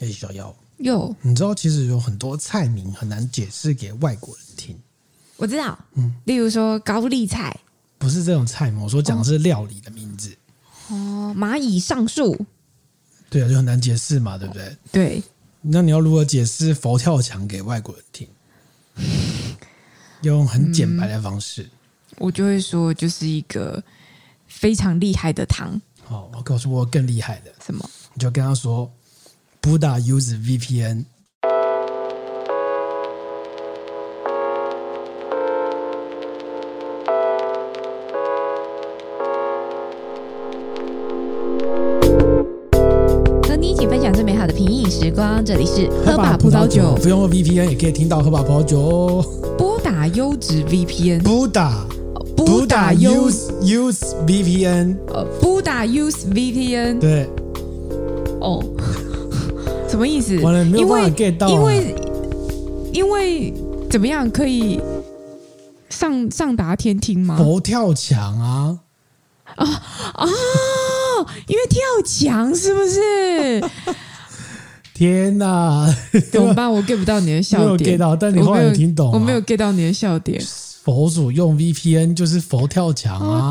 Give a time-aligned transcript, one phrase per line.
[0.00, 4.78] 哎，小妖，有你知道其实有很多菜名很难解释给外国人听。
[5.36, 7.54] 我知道，嗯，例如说高丽菜，
[7.98, 10.36] 不是这种菜名，我说讲的是料理的名字。
[10.88, 12.36] 哦，蚂蚁上树，
[13.28, 14.76] 对啊，就很难解释嘛，对不对？
[14.92, 15.22] 对。
[15.60, 18.28] 那你要如何解释佛跳墙给外国人听？
[20.22, 21.70] 用很简白的方式，嗯，
[22.18, 23.82] 我就会说，就是一个
[24.46, 25.80] 非常厉害的糖。
[26.02, 27.90] 好，我告诉我更厉害的什么？
[28.14, 28.90] 你就跟他说
[29.66, 31.04] ，Buddha use VPN。
[43.42, 49.24] 和你一起分享最美好的品饮时光，这里是喝吧葡萄酒，不用 VPN 也可以听到喝吧葡萄酒哦。
[49.58, 51.84] 拨打优质 VPN，拨打。
[52.36, 57.26] 不打 use use VPN，呃，不打 use VPN，对，
[58.40, 58.62] 哦，
[59.96, 60.38] 什么意思？
[60.40, 61.94] 完了，没有办法 get 到，因为
[62.92, 63.54] 因为
[63.90, 64.78] 怎么样可以
[65.88, 67.38] 上上达天听吗？
[67.38, 68.78] 佛跳墙啊！
[69.54, 69.64] 啊
[70.12, 70.26] 啊！
[71.48, 73.64] 因为跳墙是不是？
[74.92, 75.90] 天哪！
[76.30, 76.70] 怎么办？
[76.70, 77.78] 我 get 不到你的笑点。
[77.78, 79.14] 没有 get 到，但你后来有听懂啊？
[79.14, 80.38] 我没有 get 到你的笑点。
[80.84, 83.48] 佛祖用 VPN 就是佛跳墙啊。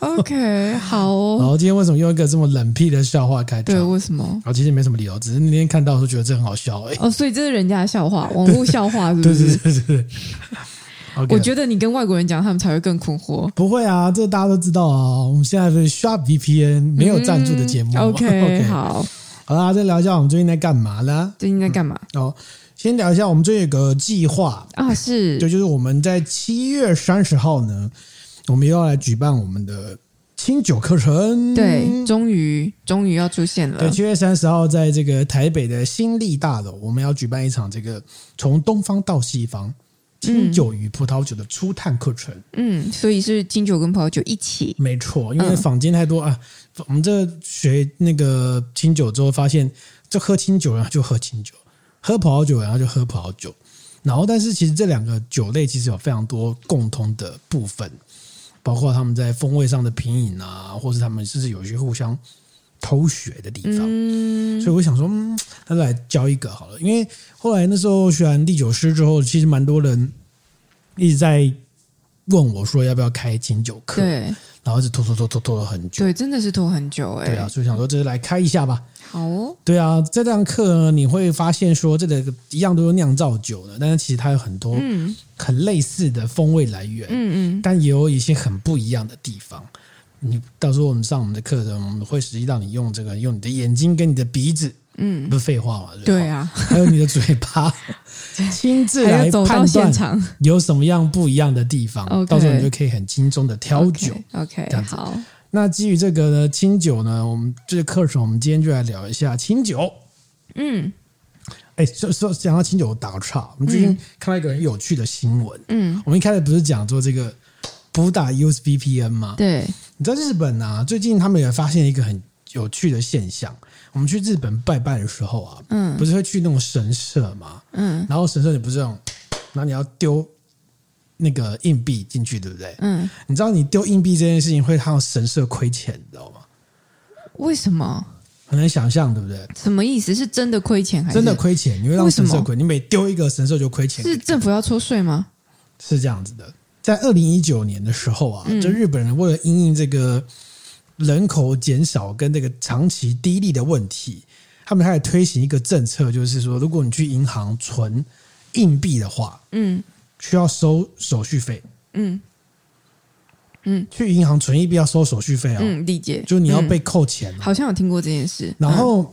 [0.00, 1.36] OK， 好哦。
[1.40, 3.72] 然后今天为什么用一个这么冷僻的笑话开头？
[3.72, 4.40] 对，为什么？
[4.44, 6.96] 啊，其实没什么理由，只是那天看到的时候觉得这很好笑哎。
[7.00, 9.56] 哦，所以这是人家的笑话，网络笑话是不是？
[9.58, 10.06] 对对对对。
[11.28, 13.46] 我觉得你跟外国人讲，他们才会更困惑。
[13.50, 15.26] 不会啊，这大家都知道啊。
[15.28, 17.98] 我们现在是 Sharp VPN 没有赞助的节目。
[17.98, 19.04] OK，好。
[19.44, 21.34] 好啦，再聊一下我们最近在干嘛呢？
[21.38, 21.98] 最近在干嘛？
[22.14, 22.34] 哦。
[22.74, 27.90] 先聊一下，我们最近有个计划啊，是，就就是我们在七月三十号呢，
[28.48, 29.98] 我们又要来举办我们的
[30.36, 31.54] 清酒课程。
[31.54, 33.78] 对，终于终于要出现了。
[33.78, 38.02] 对，七月三十号在这个台北的新力大楼，我们要举办一场这个
[38.36, 39.72] 从东方到西方
[40.20, 42.34] 清酒与葡萄酒的初探课程。
[42.54, 44.74] 嗯，所以是清酒跟葡萄酒一起。
[44.78, 46.38] 没错，因为坊间太多啊，
[46.86, 49.70] 我们这学那个清酒之后，发现
[50.08, 51.54] 就喝清酒然后就喝清酒。
[52.04, 53.54] 喝葡萄酒，然后就喝葡萄酒，
[54.02, 57.88] 然后但是其实这两个酒类其实有非常多共通的部分，
[58.62, 62.16] 包括他们在风味上的品饮啊，或是他们甚至有一些互相
[62.80, 63.76] 偷学的地方。
[64.60, 66.80] 所以我想说，嗯，那来教一个好了。
[66.80, 67.06] 因为
[67.36, 70.12] 后来那时候学完第九师之后，其实蛮多人
[70.96, 71.52] 一直在
[72.26, 74.00] 问我说要不要开清酒课，
[74.64, 78.80] 然后一直拖拖拖拖拖了很久，对，真的是拖很久哎、欸，对啊，所以想说这是来开一下吧。
[79.10, 84.76] 好哦，对啊，这堂课呢，你会发现说，这个一样都是酿造酒的，但是其实它有很多
[85.36, 89.62] 很类似的风味来源，嗯嗯，但也有一些很不一样的地方。
[90.20, 95.88] 你到时候我们上我们的课程，我们会实际让你用这个，用你的眼睛跟你的鼻子，嗯，不是废话嘛？
[96.04, 97.72] 对啊， 还有你的嘴巴，
[98.52, 102.06] 亲自来判断有什么样不一样的地方。
[102.26, 104.14] 到时候你就可以很轻松的挑酒。
[104.32, 105.16] OK，这样子好。
[105.50, 109.92] 那基于这个呢，清酒呢，我们这个课程，我们今天就来聊一下清酒。
[110.54, 110.92] 嗯，
[111.76, 115.60] 哎，说说讲到清酒，打个岔，我们最近看到一个很有趣的新闻。
[115.68, 117.34] 嗯，我们一开始不是讲做这个
[117.90, 119.34] 不打 use VPN 吗？
[119.36, 119.66] 对，
[119.96, 122.22] 你知道日本啊，最近他们也发现一个很
[122.52, 123.54] 有趣的现象。
[123.92, 127.62] 我们去日本拜拜的时候啊，嗯，不是会去那种神社嘛？
[127.72, 128.98] 嗯，然后神社你不是这种，
[129.52, 130.26] 然后你要丢。
[131.18, 132.74] 那个硬币进去，对不对？
[132.80, 136.40] 嗯，你知道你丢硬币这件事情会让神社亏钱，你知道吗？
[137.34, 138.04] 为什么？
[138.46, 139.38] 很难想象，对不对？
[139.54, 140.12] 什么意思？
[140.16, 141.80] 是真的亏钱还是真的亏钱？
[141.80, 142.56] 你会让神社亏？
[142.56, 144.04] 你每丢一个神社就亏钱？
[144.04, 145.26] 是政府要抽税吗？
[145.78, 150.20] 是这样子的，在二零一九年的时候啊，就日本人为了因应这个
[150.96, 154.22] 人口减少跟这个长期低利的问题，
[154.64, 158.04] 他们开始推行一个政策，就是说，如果你去银行存
[158.52, 159.82] 硬币的话，嗯。
[160.18, 161.60] 需要收手续费，
[161.94, 162.20] 嗯。
[163.64, 168.54] 嗯，去银行存一笔要收手续费啊，嗯，理解，就你要被扣钱，好像有听过这件事。
[168.58, 169.12] 然后，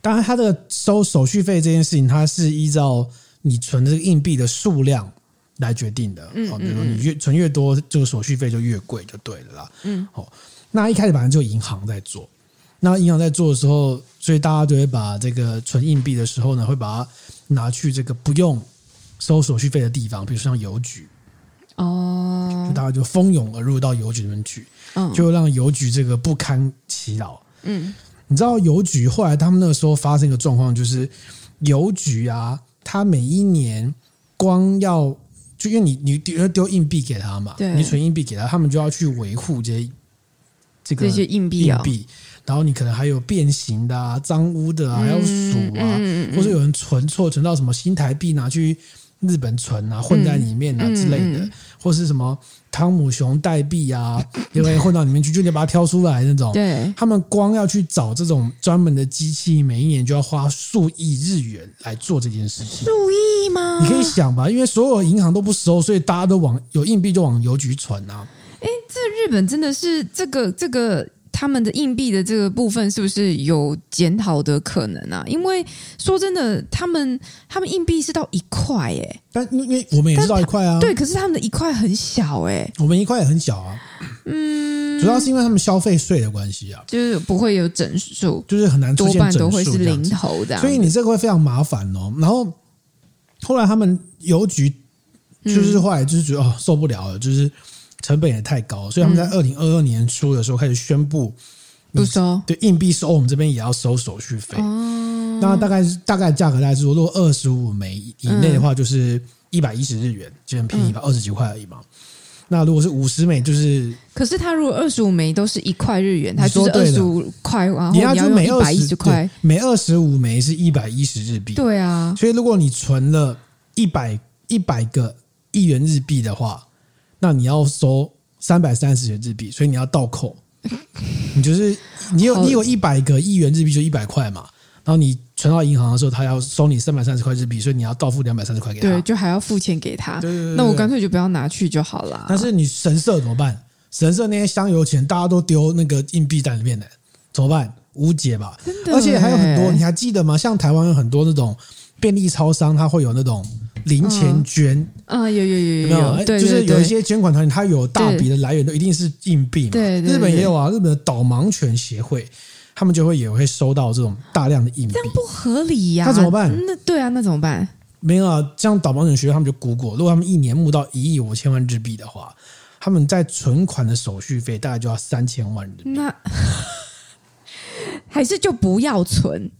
[0.00, 3.06] 当然，他的收手续费这件事情，它是依照
[3.42, 5.10] 你存的硬币的数量
[5.58, 10.30] 来决定的，嗯，比如说你越存越多，这个手续费就越贵，就对了啦，嗯，好，
[10.70, 12.28] 那一开始反正就银行在做，
[12.80, 17.10] 那银行在做的时候，所以大家就会把这个存硬币的时候呢，会把它
[17.46, 18.60] 拿去这个不用。
[19.20, 21.08] 收手续费的地方，比如说像邮局，
[21.74, 27.42] 哦，就大家就蜂拥而入到邮局里面去，嗯，就让邮局这个不堪其扰。
[27.62, 27.92] 嗯，
[28.28, 31.10] 你知道邮局后来他们那个时候发生一个状况，就是
[31.62, 33.92] 邮局啊，他每一年
[34.36, 35.12] 光要
[35.58, 39.90] 就因为你你丢丢硬币给他嘛，对，你存硬币给他，他们就要去维护这些
[40.94, 42.06] 这些硬币啊，硬币，
[42.44, 48.76] 然后你可能还有变形的啊、脏污的啊，还要数啊，嗯嗯嗯、或者有人存错，存到什么新台币拿去
[49.20, 51.48] 日本存啊，混在里面啊之类的，
[51.80, 52.38] 或是什么
[52.70, 56.52] 汤姆熊代币啊，因为 混到里面去，就得把它挑出来那种。
[56.52, 62.84] 对，他们光要去找这种专门的机器，每一年就要花数亿日元来做这件事情。
[62.84, 63.80] 数亿吗？
[63.82, 68.26] 你可以想吧，因为所有银行都不收，所以大家都往有硬币就往邮局存啊。
[68.60, 71.08] 哎，这日本真的是这个这个。
[71.30, 75.22] 他们的硬币的这个部分是不是有检讨的可能啊？
[75.24, 75.64] 因为
[75.96, 83.80] 说真的，他们他们硬币是到一块哎，但因为我们也知道一块啊，对，可是他们的一块很小哎，我们一块也很小啊，
[84.24, 92.12] 嗯，主要是因为他们消费税的关系啊，就是不会有整数，就是很难出现整数，多半都会是零头的，所以你这个会非常麻烦哦。
[92.18, 92.52] 然后
[93.42, 94.74] 后来他们邮局
[95.44, 97.48] 就是后来就是觉得哦受不了了，就是。
[98.08, 101.30] 成本也太高，所以他们在二零二二年初的时候开始宣布
[101.92, 104.56] 不收，对硬币收，我们这边也要收手续费。
[104.56, 111.80] 哦，那大概大概价格大概是说，如果二十五枚以内的话，就是一百一十日元，就很便宜吧，二十几块而已嘛。
[112.48, 121.52] 那如果是五十枚，就是可是它如果二十五枚都是一块日元，它就是二十五块，然后你要就每一百一十块，每二十五枚是一百一十日币。
[121.52, 123.36] 对啊，所以如果你存了
[123.74, 125.14] 一百一百个
[125.50, 126.64] 一元日币的话。
[127.18, 130.36] 那你要收三百三十元日币，所以你要倒扣。
[131.34, 131.76] 你就是
[132.12, 134.46] 你有你有一百个一元日币就一百块嘛，
[134.84, 138.88] 然后你存到银行的时候，他要收你三百三十块日币，所以你要倒付两百三十块给他。
[138.88, 140.20] 对，就还要付钱给他。
[140.20, 142.26] 对对对对，那我干脆就不要拿去就好了。
[142.28, 143.56] 但是你神社怎么办？
[143.90, 146.86] 神社那些香油钱大家都丢那个硬币在里面的，
[147.32, 147.72] 怎么办？
[147.94, 148.56] 无解吧。
[148.92, 150.36] 而且还有很多，你还记得吗？
[150.36, 151.56] 像台湾有很多那种
[152.00, 153.46] 便利超商，它会有那种。
[153.88, 156.24] 零钱捐啊、嗯，有有有有，有？
[156.24, 159.70] 就是有一些捐款团体，它有大笔的来源，都一定是硬币嘛。
[159.70, 162.28] 对，日本也有啊，日本的导盲犬协会，
[162.74, 166.08] 他们就会也会收到这种大量的硬币，这样不合理呀、啊。
[166.08, 166.54] 那怎么办？
[166.66, 167.66] 那对啊，那怎么办？
[168.00, 172.34] 没有啊，像导盲犬协会他们就估过，如果他们一年募到一亿五千万日币的话，
[172.78, 175.90] 他们在存款的手续费大概就要三千万日币。
[175.90, 176.14] 那
[178.08, 179.50] 还是就不要存，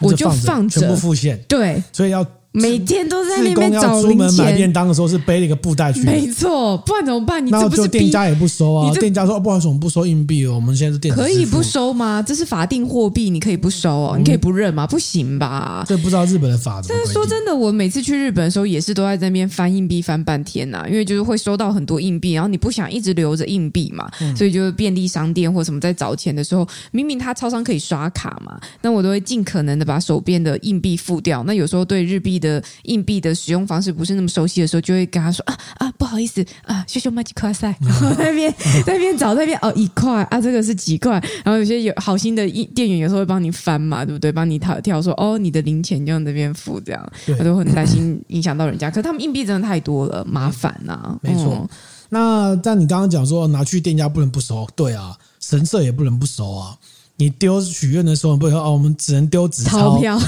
[0.00, 1.42] 我就放着，全部付现。
[1.48, 2.26] 对，所以要。
[2.56, 4.00] 每天都在那边找。
[4.02, 6.00] 出门买便当的时候是背了一个布袋去。
[6.02, 7.44] 没错，不然怎么办？
[7.44, 8.92] 你这不是店家也不收啊？
[8.94, 12.22] 店家说：“不好意思，我们不收硬币哦，我们现在是电子。”可以不收吗？
[12.22, 14.86] 这是法定货币，你可以不收哦，嗯、你可以不认吗？
[14.86, 15.84] 不行吧？
[15.86, 16.94] 这不知道日本的法则。
[16.94, 31.42] 但是说真的，我每次去日本的时候也是都在那边翻硬币翻半天呐、啊，因为就是会收到很多硬币，然后你不想一直留着硬币嘛，嗯、所以就是便利商店或什么在找钱的时候，明明他超商可以刷卡嘛，那我都会尽可能的把手边的硬币付掉。
[31.44, 32.45] 那有时候对日币的
[32.84, 38.54] 硬币的使用方式不是那么熟悉的时候，就会跟他说啊啊，不好意思啊，秀秀卖几块塞， 然后那边
[38.86, 41.12] 那边找那边哦一块啊，这个是几块，
[41.44, 44.30] 然后有些有好心的店员有时候会帮你翻嘛，对不对？
[44.32, 48.90] 帮你跳跳说哦，你的零钱就用那边付这样，他都很担心影响到人家。
[48.90, 51.18] 可是他们硬币真的太多了，麻烦呐、啊。
[51.22, 51.68] 没错，嗯、
[52.10, 56.76] 那但你刚刚讲说拿去店家不能不收，对啊，神社也不能不收啊。
[57.18, 60.20] 你丢许愿的时候，不会说哦，我们只能丢纸钞票。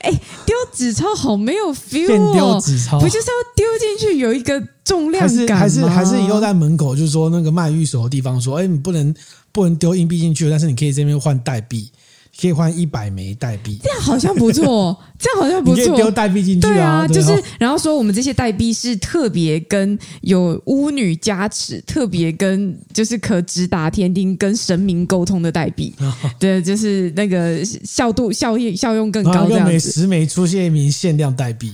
[0.00, 0.10] 哎，
[0.46, 2.32] 丢纸钞好没有 feel 哦！
[2.32, 5.56] 丢纸钞不就是要丢进去有一个重量感吗？
[5.56, 9.14] 还是还是还是以后在门口就是说那个卖玉手的地方说，哎，你不能
[9.52, 11.90] 不能丢硬币进去，但是你可以这边换代币。
[12.40, 15.96] 可以换一百枚代币，这样好像不错， 这样好像不错。
[15.96, 25.94] 丢代币进去啊，对啊，对就是然后说我们这些代币是特别跟有巫女加持，特别跟就是可直达天听、跟神明沟通的代币。
[26.38, 29.72] 对，就是那个效度、效益、效用更高这样子。
[29.72, 31.72] 每十枚出现一名限量代币。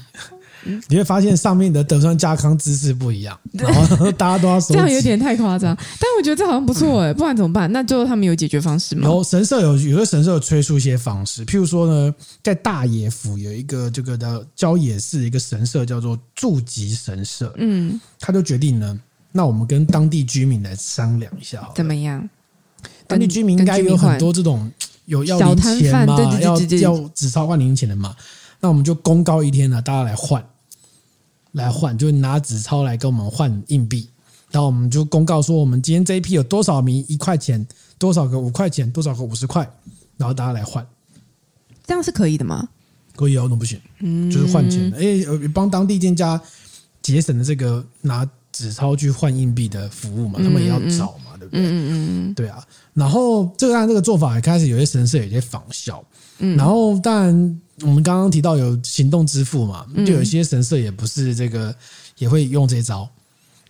[0.88, 4.74] 你会发现上面的德川家康姿势不一样，然后大家都要 收。
[4.74, 7.70] 这样有点太夸张，但我觉得这好像不错哎，不然怎么办？
[7.72, 9.02] 那最后他们有解决方式吗？
[9.02, 18.98] 然后神社有有的神社有推出一些方式，譬如说呢，在大野府有一个这个的郊野市一个神社叫做住吉神社，嗯，他就决定呢，
[19.32, 22.28] 那我们跟当地居民来商量一下，怎么样？
[23.06, 24.70] 当地居民应该有很多这种
[25.06, 28.14] 有要零钱嘛，要要纸钞换零钱的嘛，
[28.60, 30.44] 那我们就公告一天呢，大家来换。
[31.52, 34.08] 来换，就拿纸钞来跟我们换硬币，
[34.52, 37.66] 然后我们就公告说，我们今天这一批有多少名一块钱，
[37.98, 39.68] 多少个五块钱，多少个五十块，
[40.16, 40.86] 然后大家来换，
[41.84, 42.68] 这样是可以的吗？
[43.16, 46.40] 可以哦，那不行，嗯，就是换钱，哎，帮当地店家
[47.02, 51.64] 节省了这个拿纸钞去换硬币的服务嘛，他们也要找嘛，对不对？
[51.64, 51.90] 嗯嗯
[52.28, 52.64] 嗯，对啊。
[52.94, 56.04] 然后这个按这个做法也开始有些神社有些仿效，
[56.40, 57.61] 嗯，然后当然。
[57.82, 61.75] 我们刚刚提到有行动支付嘛，就有些神社也不是这个，
[62.18, 63.09] 也会用这招，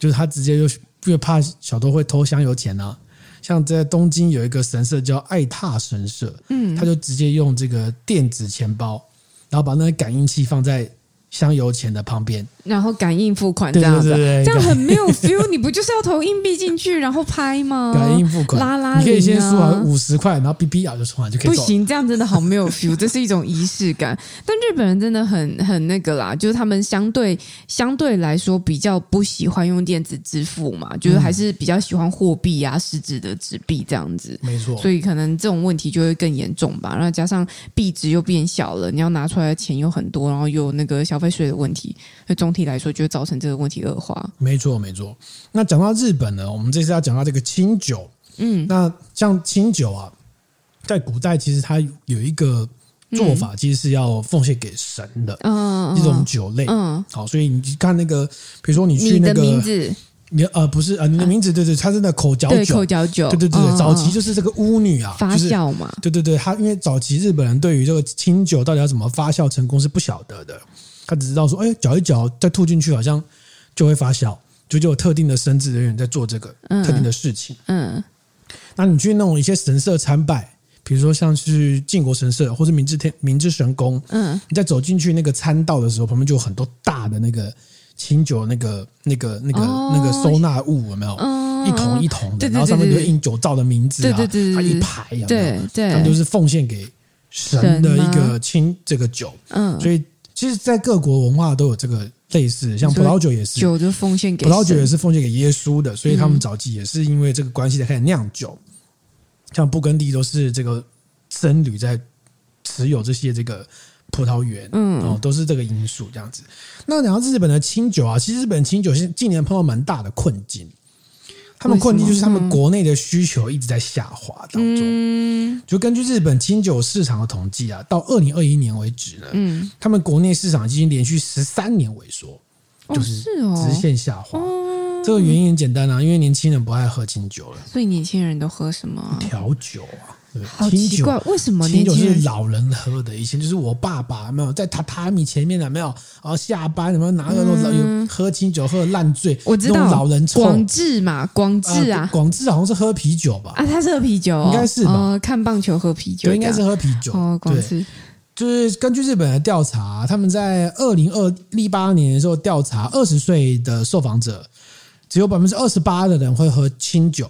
[0.00, 0.64] 就是他直接就
[1.04, 2.98] 因为怕小偷会偷香油钱啊，
[3.40, 9.00] 像在东京有一个神社叫爱踏神社，嗯，他就直接用这个电子钱包，
[9.48, 10.90] 然后把那个感应器放在
[11.30, 12.44] 香油钱的旁边。
[12.64, 15.48] 然后感应付款这样子，对对对对这样很没有 feel。
[15.50, 17.92] 你不就是要投硬币进去，然后拍吗？
[17.94, 21.48] 感应付款，拉拉、啊，你可以先输完五十块，然后哔哔呀就充完就可以。
[21.48, 22.94] 不行，这样真的好没有 feel。
[22.94, 24.16] 这是一种仪式感。
[24.44, 34.38] 但日本人真的很很那个啦，就是他们相对相对来说比较不喜欢用电子支付嘛，就是还是比较喜欢货币啊、实质的纸币这样子。
[34.42, 36.94] 没错，所以可能这种问题就会更严重吧。
[36.94, 41.94] 然后加上币值又变小了，你要拿出来的钱又很多，然后又有那个消费税的问题，
[42.26, 43.40] 所以总体来说就会造成。
[43.40, 45.16] 这个问题恶化，没错没错。
[45.50, 48.06] 那讲到日本呢，我们这次要讲到这个清酒。
[48.36, 50.12] 嗯，那像清酒啊，
[50.84, 52.68] 在古代其实它有一个
[53.12, 56.66] 做法，其实是要奉献给神的，嗯，一种酒类。
[56.68, 58.26] 嗯，好，所以你看那个，
[58.62, 59.94] 比如说你去那个，名字，
[60.28, 70.60] 你呃不是呃你的名字，对对，它是那口嚼酒，口嚼酒，对对对，早期就是这个巫女啊，发酵嘛，对对对，他因为早期日本人对于这个清酒到底要怎么发酵成功是不晓得的。
[71.10, 73.20] 他只知道说，哎，搅一搅，再吐进去，好像
[73.74, 74.38] 就会发酵，
[74.68, 77.56] 就就有特定的神职人员在做这个特定的事情。
[77.66, 78.04] 嗯，嗯，
[78.76, 80.48] 那你去那种一些神社参拜，
[80.84, 87.52] 比如说像是靖国神社或是明治天明治神宫，嗯，你在走进去那个参道的时候，旁边就有很多大的那个
[87.96, 91.16] 清酒，那个那个那个、哦、那个收纳物有没有？
[91.16, 95.26] 嗯、一桶一桶的，然后上面就印酒造的名字啊，对对对对，它一排有没有？
[95.26, 96.88] 对对，他们就是奉献给
[97.30, 99.34] 神的一个清这个酒。
[99.48, 100.00] 嗯，所以。
[100.40, 108.58] 其实，在各国文化都有这个类似，像葡萄酒也是，酒就奉献给葡萄酒也是奉献给耶稣的，所以他们早期也是因为这个关系才开始酿酒。
[109.52, 110.82] 像布根地都是这个
[111.28, 112.00] 僧侣在
[112.64, 113.66] 持有这些这个
[114.10, 116.42] 葡萄园，嗯，哦，都是这个因素这样子。
[116.86, 120.66] 那讲到日本的清酒啊，其实日本清酒现近年碰到蛮大的困境。
[121.60, 124.80] 他们困境就是他们国内的需求一直在下滑当中。
[124.82, 132.40] 嗯，就根据日本清酒市场的统计啊，到二零二一年为止呢，嗯，他们国内市场已经连续十三年萎缩，
[132.94, 134.40] 就是直线下滑。
[135.04, 137.58] 这个原因很简单啊，因为年轻人不爱喝清酒了。
[137.70, 139.18] 所以年轻人都喝什么？
[139.20, 140.16] 调酒啊。
[140.32, 143.14] 对好奇怪，为什么清酒是老人喝的？
[143.14, 145.86] 以前就是我爸爸没有在榻榻米前面的没有，
[146.22, 149.36] 然后下班有没有拿个那种喝清酒喝烂醉？
[149.44, 150.24] 我知道老人。
[150.34, 153.52] 广志嘛，广志啊，广志好像是喝啤酒吧？
[153.56, 155.18] 啊，他是喝啤酒，应该是吧？
[155.18, 157.12] 看棒球喝啤酒，对应该是喝啤酒。
[157.12, 157.84] 哦，广志
[158.36, 164.46] 就是根据日本的调查，他们在二零二一八年的时候调查二十岁的受访者，
[165.08, 167.28] 只有百分之二十八的人会喝清酒。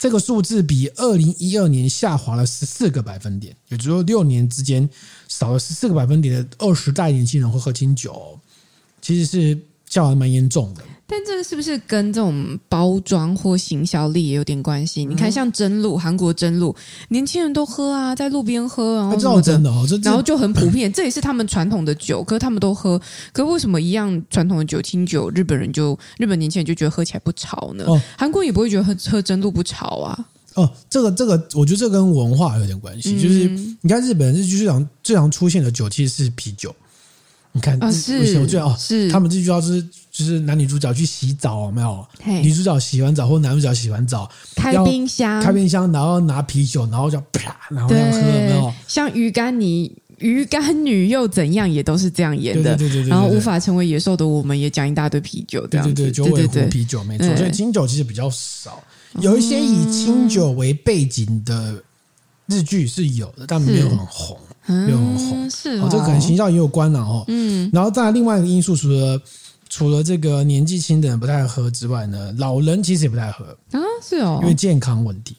[0.00, 4.88] 这个数字比二零一二年下滑了十四个百分点，也就是说六年之间
[5.28, 8.40] 少了十四个百分点的二十代年轻人会喝清酒，
[9.02, 10.82] 其实是下滑蛮严重的。
[11.10, 15.04] 但这个是不是跟这种包装或行销力也有点关系？
[15.04, 16.72] 你看，像真露，韩国真露，
[17.08, 20.92] 年轻人都喝啊，在路边喝，然后什么真的哦，然后就很普遍。
[20.92, 22.96] 这也是他们传统的酒，可是他们都喝。
[23.32, 27.84] 可是为什么一样传统的酒，清酒，日本人就日本年轻人就觉得喝起来不潮呢？
[27.88, 30.26] 哦，韩国也不会觉得喝喝真露不潮啊。
[30.54, 33.20] 哦，这个这个，我觉得这跟文化有点关系。
[33.20, 33.48] 就是
[33.80, 36.72] 你看，日本人最常最常出现的酒其实是啤酒。
[37.52, 42.06] 你看啊，是，我觉得哦，是他们这句话就是就是男女主角去洗澡有没有？
[42.24, 48.72] 女主角洗完澡或男主角洗完澡，开冰箱，开冰箱，然后拿啤酒，然后就啪，然后这样喝有没有？
[48.86, 52.76] 像鱼干你鱼干女又怎样，也都是这样演的。
[52.76, 55.92] 对对对，然后无法成为野兽的我们也讲一大堆啤酒，这样子。
[55.92, 57.36] 对对对，九尾狐啤酒没错。
[57.36, 58.80] 所以清酒其实比较少，
[59.20, 61.82] 有一些以清酒为背景的
[62.46, 64.38] 日剧是有的，但没有很红。
[64.66, 67.24] 没有很红，嗯、是哦，哦，这个可能形象也有关了哦。
[67.28, 69.20] 嗯，然后再来另外一个因素，除了
[69.68, 75.36] 除了这个年纪轻的人不太喝之外呢，老人其实也不太喝啊，是哦，因为健康问题。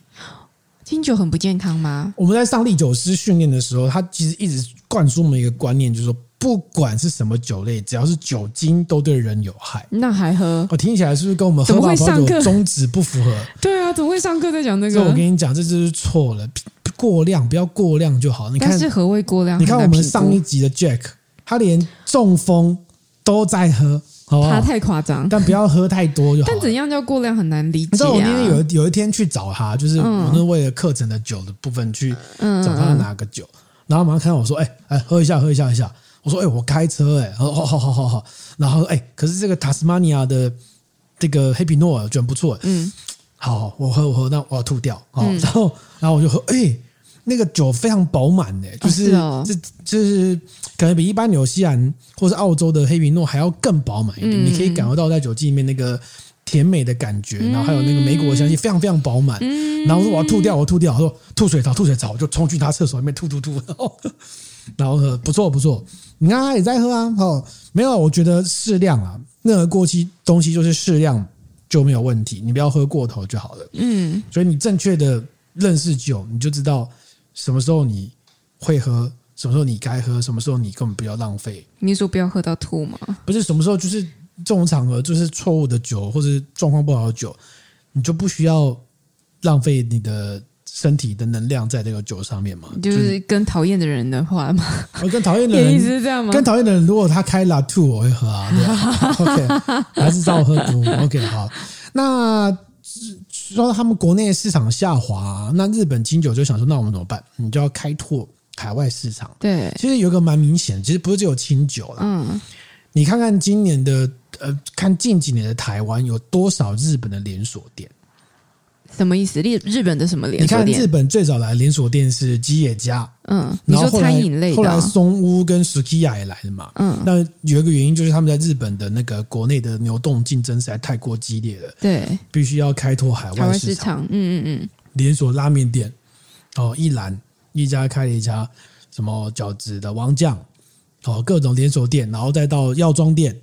[0.84, 2.14] 清酒很不健康吗？
[2.18, 9.86] 我们在上利酒师训练的时候，他其实一直灌输我们一个观念，就是说，不管是什么酒类，只要是酒精，都对人有害。
[9.92, 10.68] 那还喝？
[10.72, 13.32] 我听起来是不是跟我们喝法酒宗旨不符合？
[13.62, 15.04] 对啊，怎么会上课在讲那个？
[15.04, 16.50] 我跟你讲，这就是错了。
[16.98, 18.50] 过量，不要过量就好。
[18.50, 19.60] 你看，是何谓过量？
[19.60, 21.02] 你看我们上一集的 Jack，
[21.46, 22.76] 他连中风
[23.24, 24.50] 都在喝，好好？
[24.50, 26.50] 他太夸张，但不要喝太多就好。
[26.52, 27.90] 但怎样叫过量很难理解啊。
[27.92, 32.16] 你知道我那天有有一天去找他，就是我是为了课程的酒的部分去
[32.64, 33.48] 找他拿个酒，
[33.86, 35.92] 然后马上看到我说：“哎哎，喝一下，喝一下，一下。”
[36.24, 38.24] 我说：“哎，我开车哎。”好好好好好。
[38.58, 40.52] 然后哎，可是这个塔斯马尼亚的
[41.20, 42.58] 这个黑皮诺我觉得不错。
[42.64, 42.92] 嗯，
[43.38, 45.02] 好，我喝我喝，那我要吐掉。
[45.14, 46.76] 然后然后我就喝，哎。
[47.24, 50.36] 那个酒非常饱满的，就是这、哦哦、就是
[50.76, 54.34] 可能比一般纽西兰或是澳洲的黑皮诺还要更饱满一点。
[54.34, 55.98] 嗯、你可以感受到在酒精里面那个
[56.46, 59.40] 甜美的感觉，然后还有那个莓果的香气，非常非常饱满。
[59.86, 63.52] 然后我说我要吐掉，我要吐掉，他说吐水槽，吐水槽，我就冲去他厕所里面吐吐吐。
[63.68, 63.96] 然后，
[64.78, 65.84] 然后喝，不错不错。
[66.18, 71.26] 你看他也在喝啊，哦，没有，我觉得适量啊，任何过期东西就是适量
[71.70, 73.70] 就没有问题，你不要喝过头就好了。
[73.74, 76.90] 嗯，所以你正确的认识酒，你就知道
[77.34, 78.12] 什么时候你
[78.60, 79.12] 会喝。
[79.34, 81.66] 什么时候你该喝，什么时候你根本不要浪费。
[81.80, 83.00] 你说不要喝到吐吗？
[83.26, 87.36] 不是，什么时候就是这种场合，就是错误的酒或者状况不好的酒，
[87.92, 88.80] 你就不需要
[89.42, 90.40] 浪费你的
[90.74, 92.70] 身体的能量在这个酒上面嘛。
[92.82, 94.64] 就是跟讨厌的人的话嘛。
[95.04, 96.32] 我跟讨厌的人意思是这样吗？
[96.34, 98.50] 跟讨厌的人，如果他开 Latour，我会喝啊。
[98.52, 99.48] 对 OK，
[99.94, 100.84] 还是照喝足。
[101.04, 101.50] OK，好。
[101.94, 102.56] 那
[103.30, 107.22] 说到他们国内市场下滑，那日本清酒就想说，那我们怎么办？
[107.36, 108.28] 你就要开拓。
[108.58, 112.02] 海外市场对，其实有一个蛮明显，其实不是只有清酒了。
[112.02, 112.40] 嗯，
[112.92, 114.08] 你看看今年的
[114.40, 117.90] 呃，看近几年的台湾有多少日本的连锁店？
[118.98, 119.42] 什么意思？
[119.42, 120.68] 日日本的什么连锁店？
[120.68, 126.72] 你看日本最早来的连锁店是吉野家，嗯，你说餐饮类的，后来松屋跟 Sukiya 也来了嘛。
[126.76, 134.04] 嗯，那有一个原因就是他们在日本的那个国内的流动竞争实在太过激烈了，对，必须要开拓海外市场。
[134.10, 135.92] 嗯嗯嗯，连锁拉面店
[136.56, 137.20] 哦，一兰。
[137.54, 138.50] 一家开了一家
[138.96, 140.42] 什么饺子的王将，
[141.04, 143.36] 哦，各种连锁店，然后再到药妆店。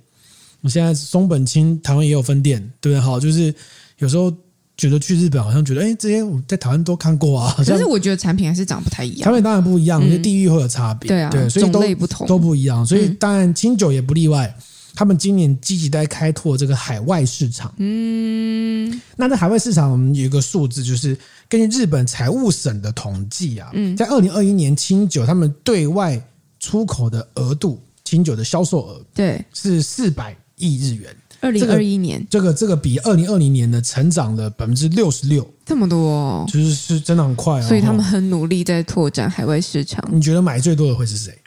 [0.61, 2.99] 我现在松本清台湾也有分店，对不对？
[2.99, 3.53] 好，就是
[3.99, 4.33] 有时候
[4.79, 7.53] 觉得去日本好像觉得，哎，这些我在台湾都看过啊。
[7.67, 9.25] 但是我觉得产品还是长不太一样。
[9.25, 11.09] 产品当然不一样，因为地域会有差别。
[11.09, 12.85] 对啊，对，所以都种类不同，都不一样。
[12.85, 14.55] 所以当然清酒也不例外。
[14.95, 17.73] 他们今年积极在开拓这个海外市场。
[17.77, 21.17] 嗯，那在海外市场，我们有一个数字，就是
[21.47, 26.21] 根据日本财务省的统计啊，在二零二一年清酒他们对外
[26.59, 31.15] 出口的额度，清酒的销售额，对，是四百亿日元。
[31.41, 37.67] 二零二一年，这个这个比二零二零年的成长了百分之六十六，这么多，哦，就是是真的很快啊。
[37.67, 40.03] 所以他们很努力在拓展海外市场。
[40.11, 41.37] 你觉得买最多的会是谁？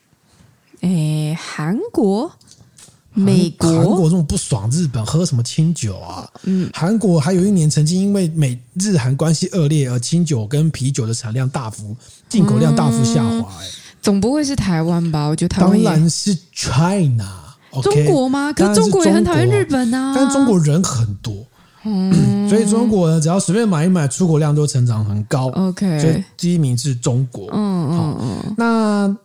[0.81, 2.31] 诶，韩国。
[3.15, 6.27] 美国韩国这么不爽，日本喝什么清酒啊？
[6.45, 11.95] 嗯，韩国还有一年曾经因为美日韩关系恶劣而清酒跟啤酒的产量大幅
[12.27, 13.53] 进口量大幅下滑。
[13.61, 13.67] 哎，
[14.01, 15.27] 总不会是台湾吧？
[15.27, 18.53] 我觉得台湾当然是 China，中国吗？
[18.53, 20.13] 可是中国也很讨厌日本啊。
[20.15, 21.35] 但是中国人很多，
[21.85, 25.47] 嗯，所以中国呢，只要随便买一买，出口量都成长很高。
[25.49, 27.49] OK，所以第一名是中国。
[27.53, 29.17] 嗯嗯嗯，那。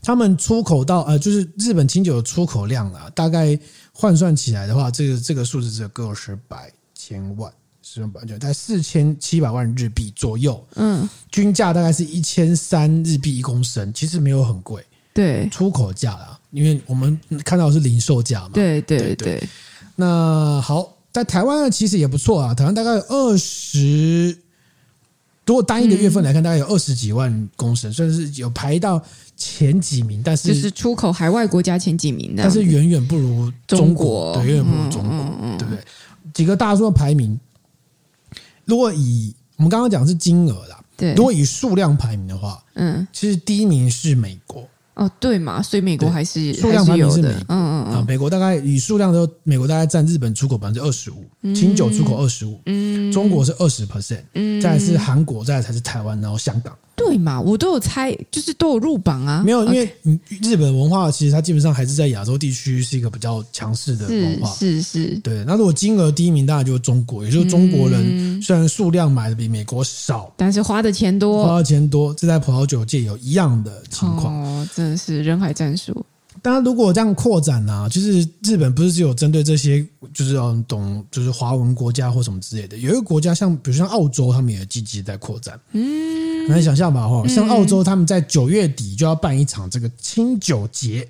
[0.00, 3.58] 他们出口到呃，就是日本清酒的出口量啊，大概
[3.92, 7.52] 换算起来的话，这个这个数字只有个十百千万，
[7.82, 10.64] 十万就在四千七百万日币左右。
[10.76, 14.82] 嗯，均价大概是一千三日币一公升，其实没有很贵。
[15.18, 18.50] 对，出口价啦，因为我们看到的是零售价嘛。
[18.54, 19.48] 对对对，对。
[19.96, 24.38] 那好，在台湾呢，其实也不错啊，台湾大概有二十。
[25.44, 29.02] 如果单一个月份来看，大概有二十几万公升，算是有排到
[29.36, 35.82] 前几名，但是就是出口海外国家前几名的，但是远远不如中国，对，远远不如中国，对不对？
[36.32, 37.36] 几个大数排名，
[38.66, 44.68] 如果以我们刚刚讲的是金额啦，对，如果以数量排名的话，嗯，其实第一名是美国。
[44.98, 47.94] 哦，对嘛，所以美国还是数量排名是美嗯，嗯嗯。
[47.94, 56.76] 啊，美国大概以数量的，美国大概占日本出口百分之二十五，清酒出口二十五，嗯，中国是二十 percent，嗯，再来是韩国，再来才是台湾，然后香港。
[57.08, 59.42] 对嘛，我都有猜，就是都有入榜啊。
[59.44, 59.90] 没有，因为
[60.42, 65.18] 日本文化其实它基本上还是在亚洲地区是一个比较强势的文化，是是，是。
[65.20, 74.34] 对，那如果金额第一名，当然就是中国，也就是中国人虽然数量买的比美国少，但是花的钱多，花的钱多，这在葡萄酒界有一样的情况。
[74.34, 76.04] 哦，真的是人海战术。
[76.40, 82.76] 当然，如果这样扩展呢、啊，就是日本不是只有针对这些，就是要懂，就是华文国家或什么之类的。
[82.76, 85.58] 有一个国家像，比如像澳洲，他们也积极在扩展。
[85.72, 85.82] 嗯，
[86.48, 91.08] 来想象吧，哈，像澳洲，他们在九月底就要办一场这个清酒节。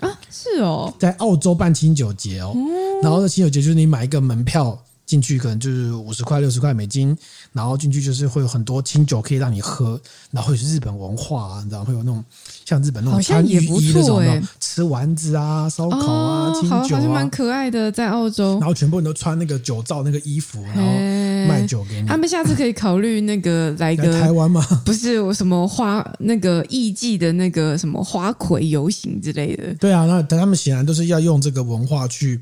[0.00, 2.54] 啊，是哦，在澳洲办清酒节哦，
[3.02, 4.78] 然后呢清酒节就是你买一个门票。
[5.08, 7.16] 进去可能就是五十块六十块美金，
[7.54, 9.98] 然后进去就是会有很多清酒可以让你喝，
[10.30, 12.22] 然后会是日本文化啊，你知道会有那种
[12.66, 18.58] 像日本那种穿浴衣那种，吃丸子啊、烧烤啊、清酒啊，好像蛮可爱的，在澳洲。
[18.58, 20.82] 然后全部人都穿那个酒造那个衣服，然后
[21.48, 22.06] 卖酒给你。
[22.06, 24.64] 他们下次可以考虑那个来个来台湾吗？
[24.84, 29.74] 不是，我什么花那个艺伎的那个什么花魁游行之类的。
[29.80, 32.40] 对啊，那他们显然都是要用这个文化去。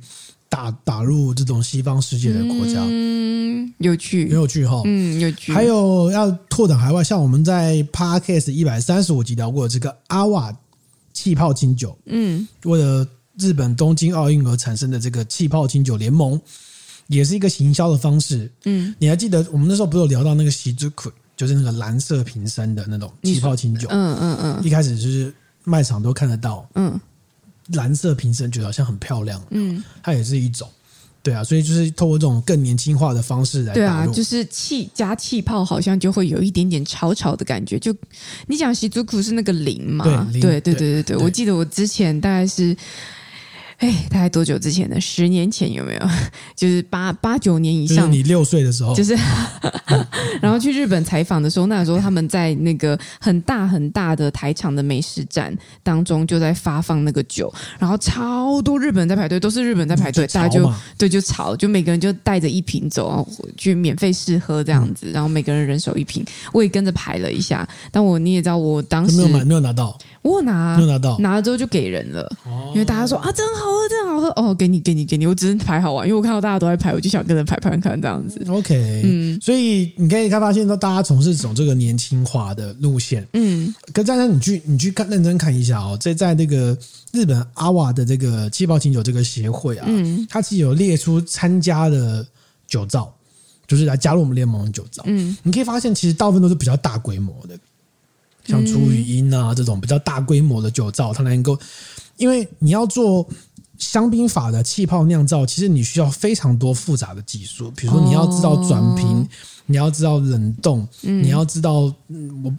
[0.48, 5.52] 打打入这种西方世界的国家，嗯，有趣，很有趣哈，嗯，有趣。
[5.52, 10.56] 还有要拓展海外，像我们在 Podcast 一百三十五集聊过这个阿瓦
[11.12, 13.04] 气泡清酒，嗯，为了
[13.36, 16.40] 日本东京奥运而产生的这个气泡清酒联盟，
[17.08, 18.50] 也是一个行销的方式。
[18.64, 23.86] 嗯，你还记得我们那时候不是有聊到那个喜之苦，就是那个蓝色瓶身的那种气泡清酒。
[23.90, 25.32] 嗯嗯嗯，一开始就是
[25.64, 26.68] 卖场都看得到。
[26.74, 27.00] 嗯，
[27.72, 29.40] 蓝色瓶身觉得好像很漂亮。
[29.50, 30.68] 嗯，它也是一种。
[31.22, 33.74] 对啊，所以就是透过这种更年轻化的方式来。
[33.74, 37.78] 对啊，就是气加气泡，好像就会有一点点潮潮的感觉。
[37.78, 37.94] 就
[38.46, 40.04] 你讲习之苦是那个零嘛？
[40.32, 42.76] 对对对对对，我记得我之前大概是。
[43.78, 44.98] 哎，大概多久之前呢？
[45.00, 46.08] 十年前有没有？
[46.56, 47.96] 就是八八九年以上。
[47.96, 48.94] 就是你六岁的时候。
[48.94, 49.14] 就是，
[50.40, 69.96] 然后去日本采访的时候，那个时候他们在那个很大很大的台场的美食展当中，就在发放那个酒，然后超多日本人在排队，都是日本人在排队，大家就对就吵，就每个人就带着一瓶走，然后去免费试喝这样子，然后每个人人手一瓶，我也跟着排了一下，但我你也知道，我当时没有买，没有拿到。
[70.26, 74.28] 我拿，没有拿到，拿了之后就给人了，哦、因为大家说啊，真好喝，真好喝。
[74.30, 78.42] 哦，给你，给你，给你，我只是排好玩，因为我看到大家都在排，我就想跟着排排看这样子。
[78.50, 86.76] OK，嗯，所以你可以看发现，说大家总是走这个年轻化的路线，嗯，可是，但你去你去看认真看一下哦，在在那个
[87.12, 92.26] 日本阿瓦的这个气泡清酒这个协会啊，嗯，它其实有列出参加的
[92.66, 93.14] 酒造，
[93.66, 97.56] 就是来加入我们联盟的酒造，嗯，你可以发现其实大部分都是比较大规模的。
[98.46, 101.58] 像出语音啊这种比较大规模的酒造，它能够，
[102.16, 103.26] 因为你要做
[103.78, 109.28] 香槟法的气泡酿造，其实你需要非常多复杂的技术，比如说你要知道转瓶，哦、
[109.66, 111.94] 你要知道冷冻，嗯、你要知道，我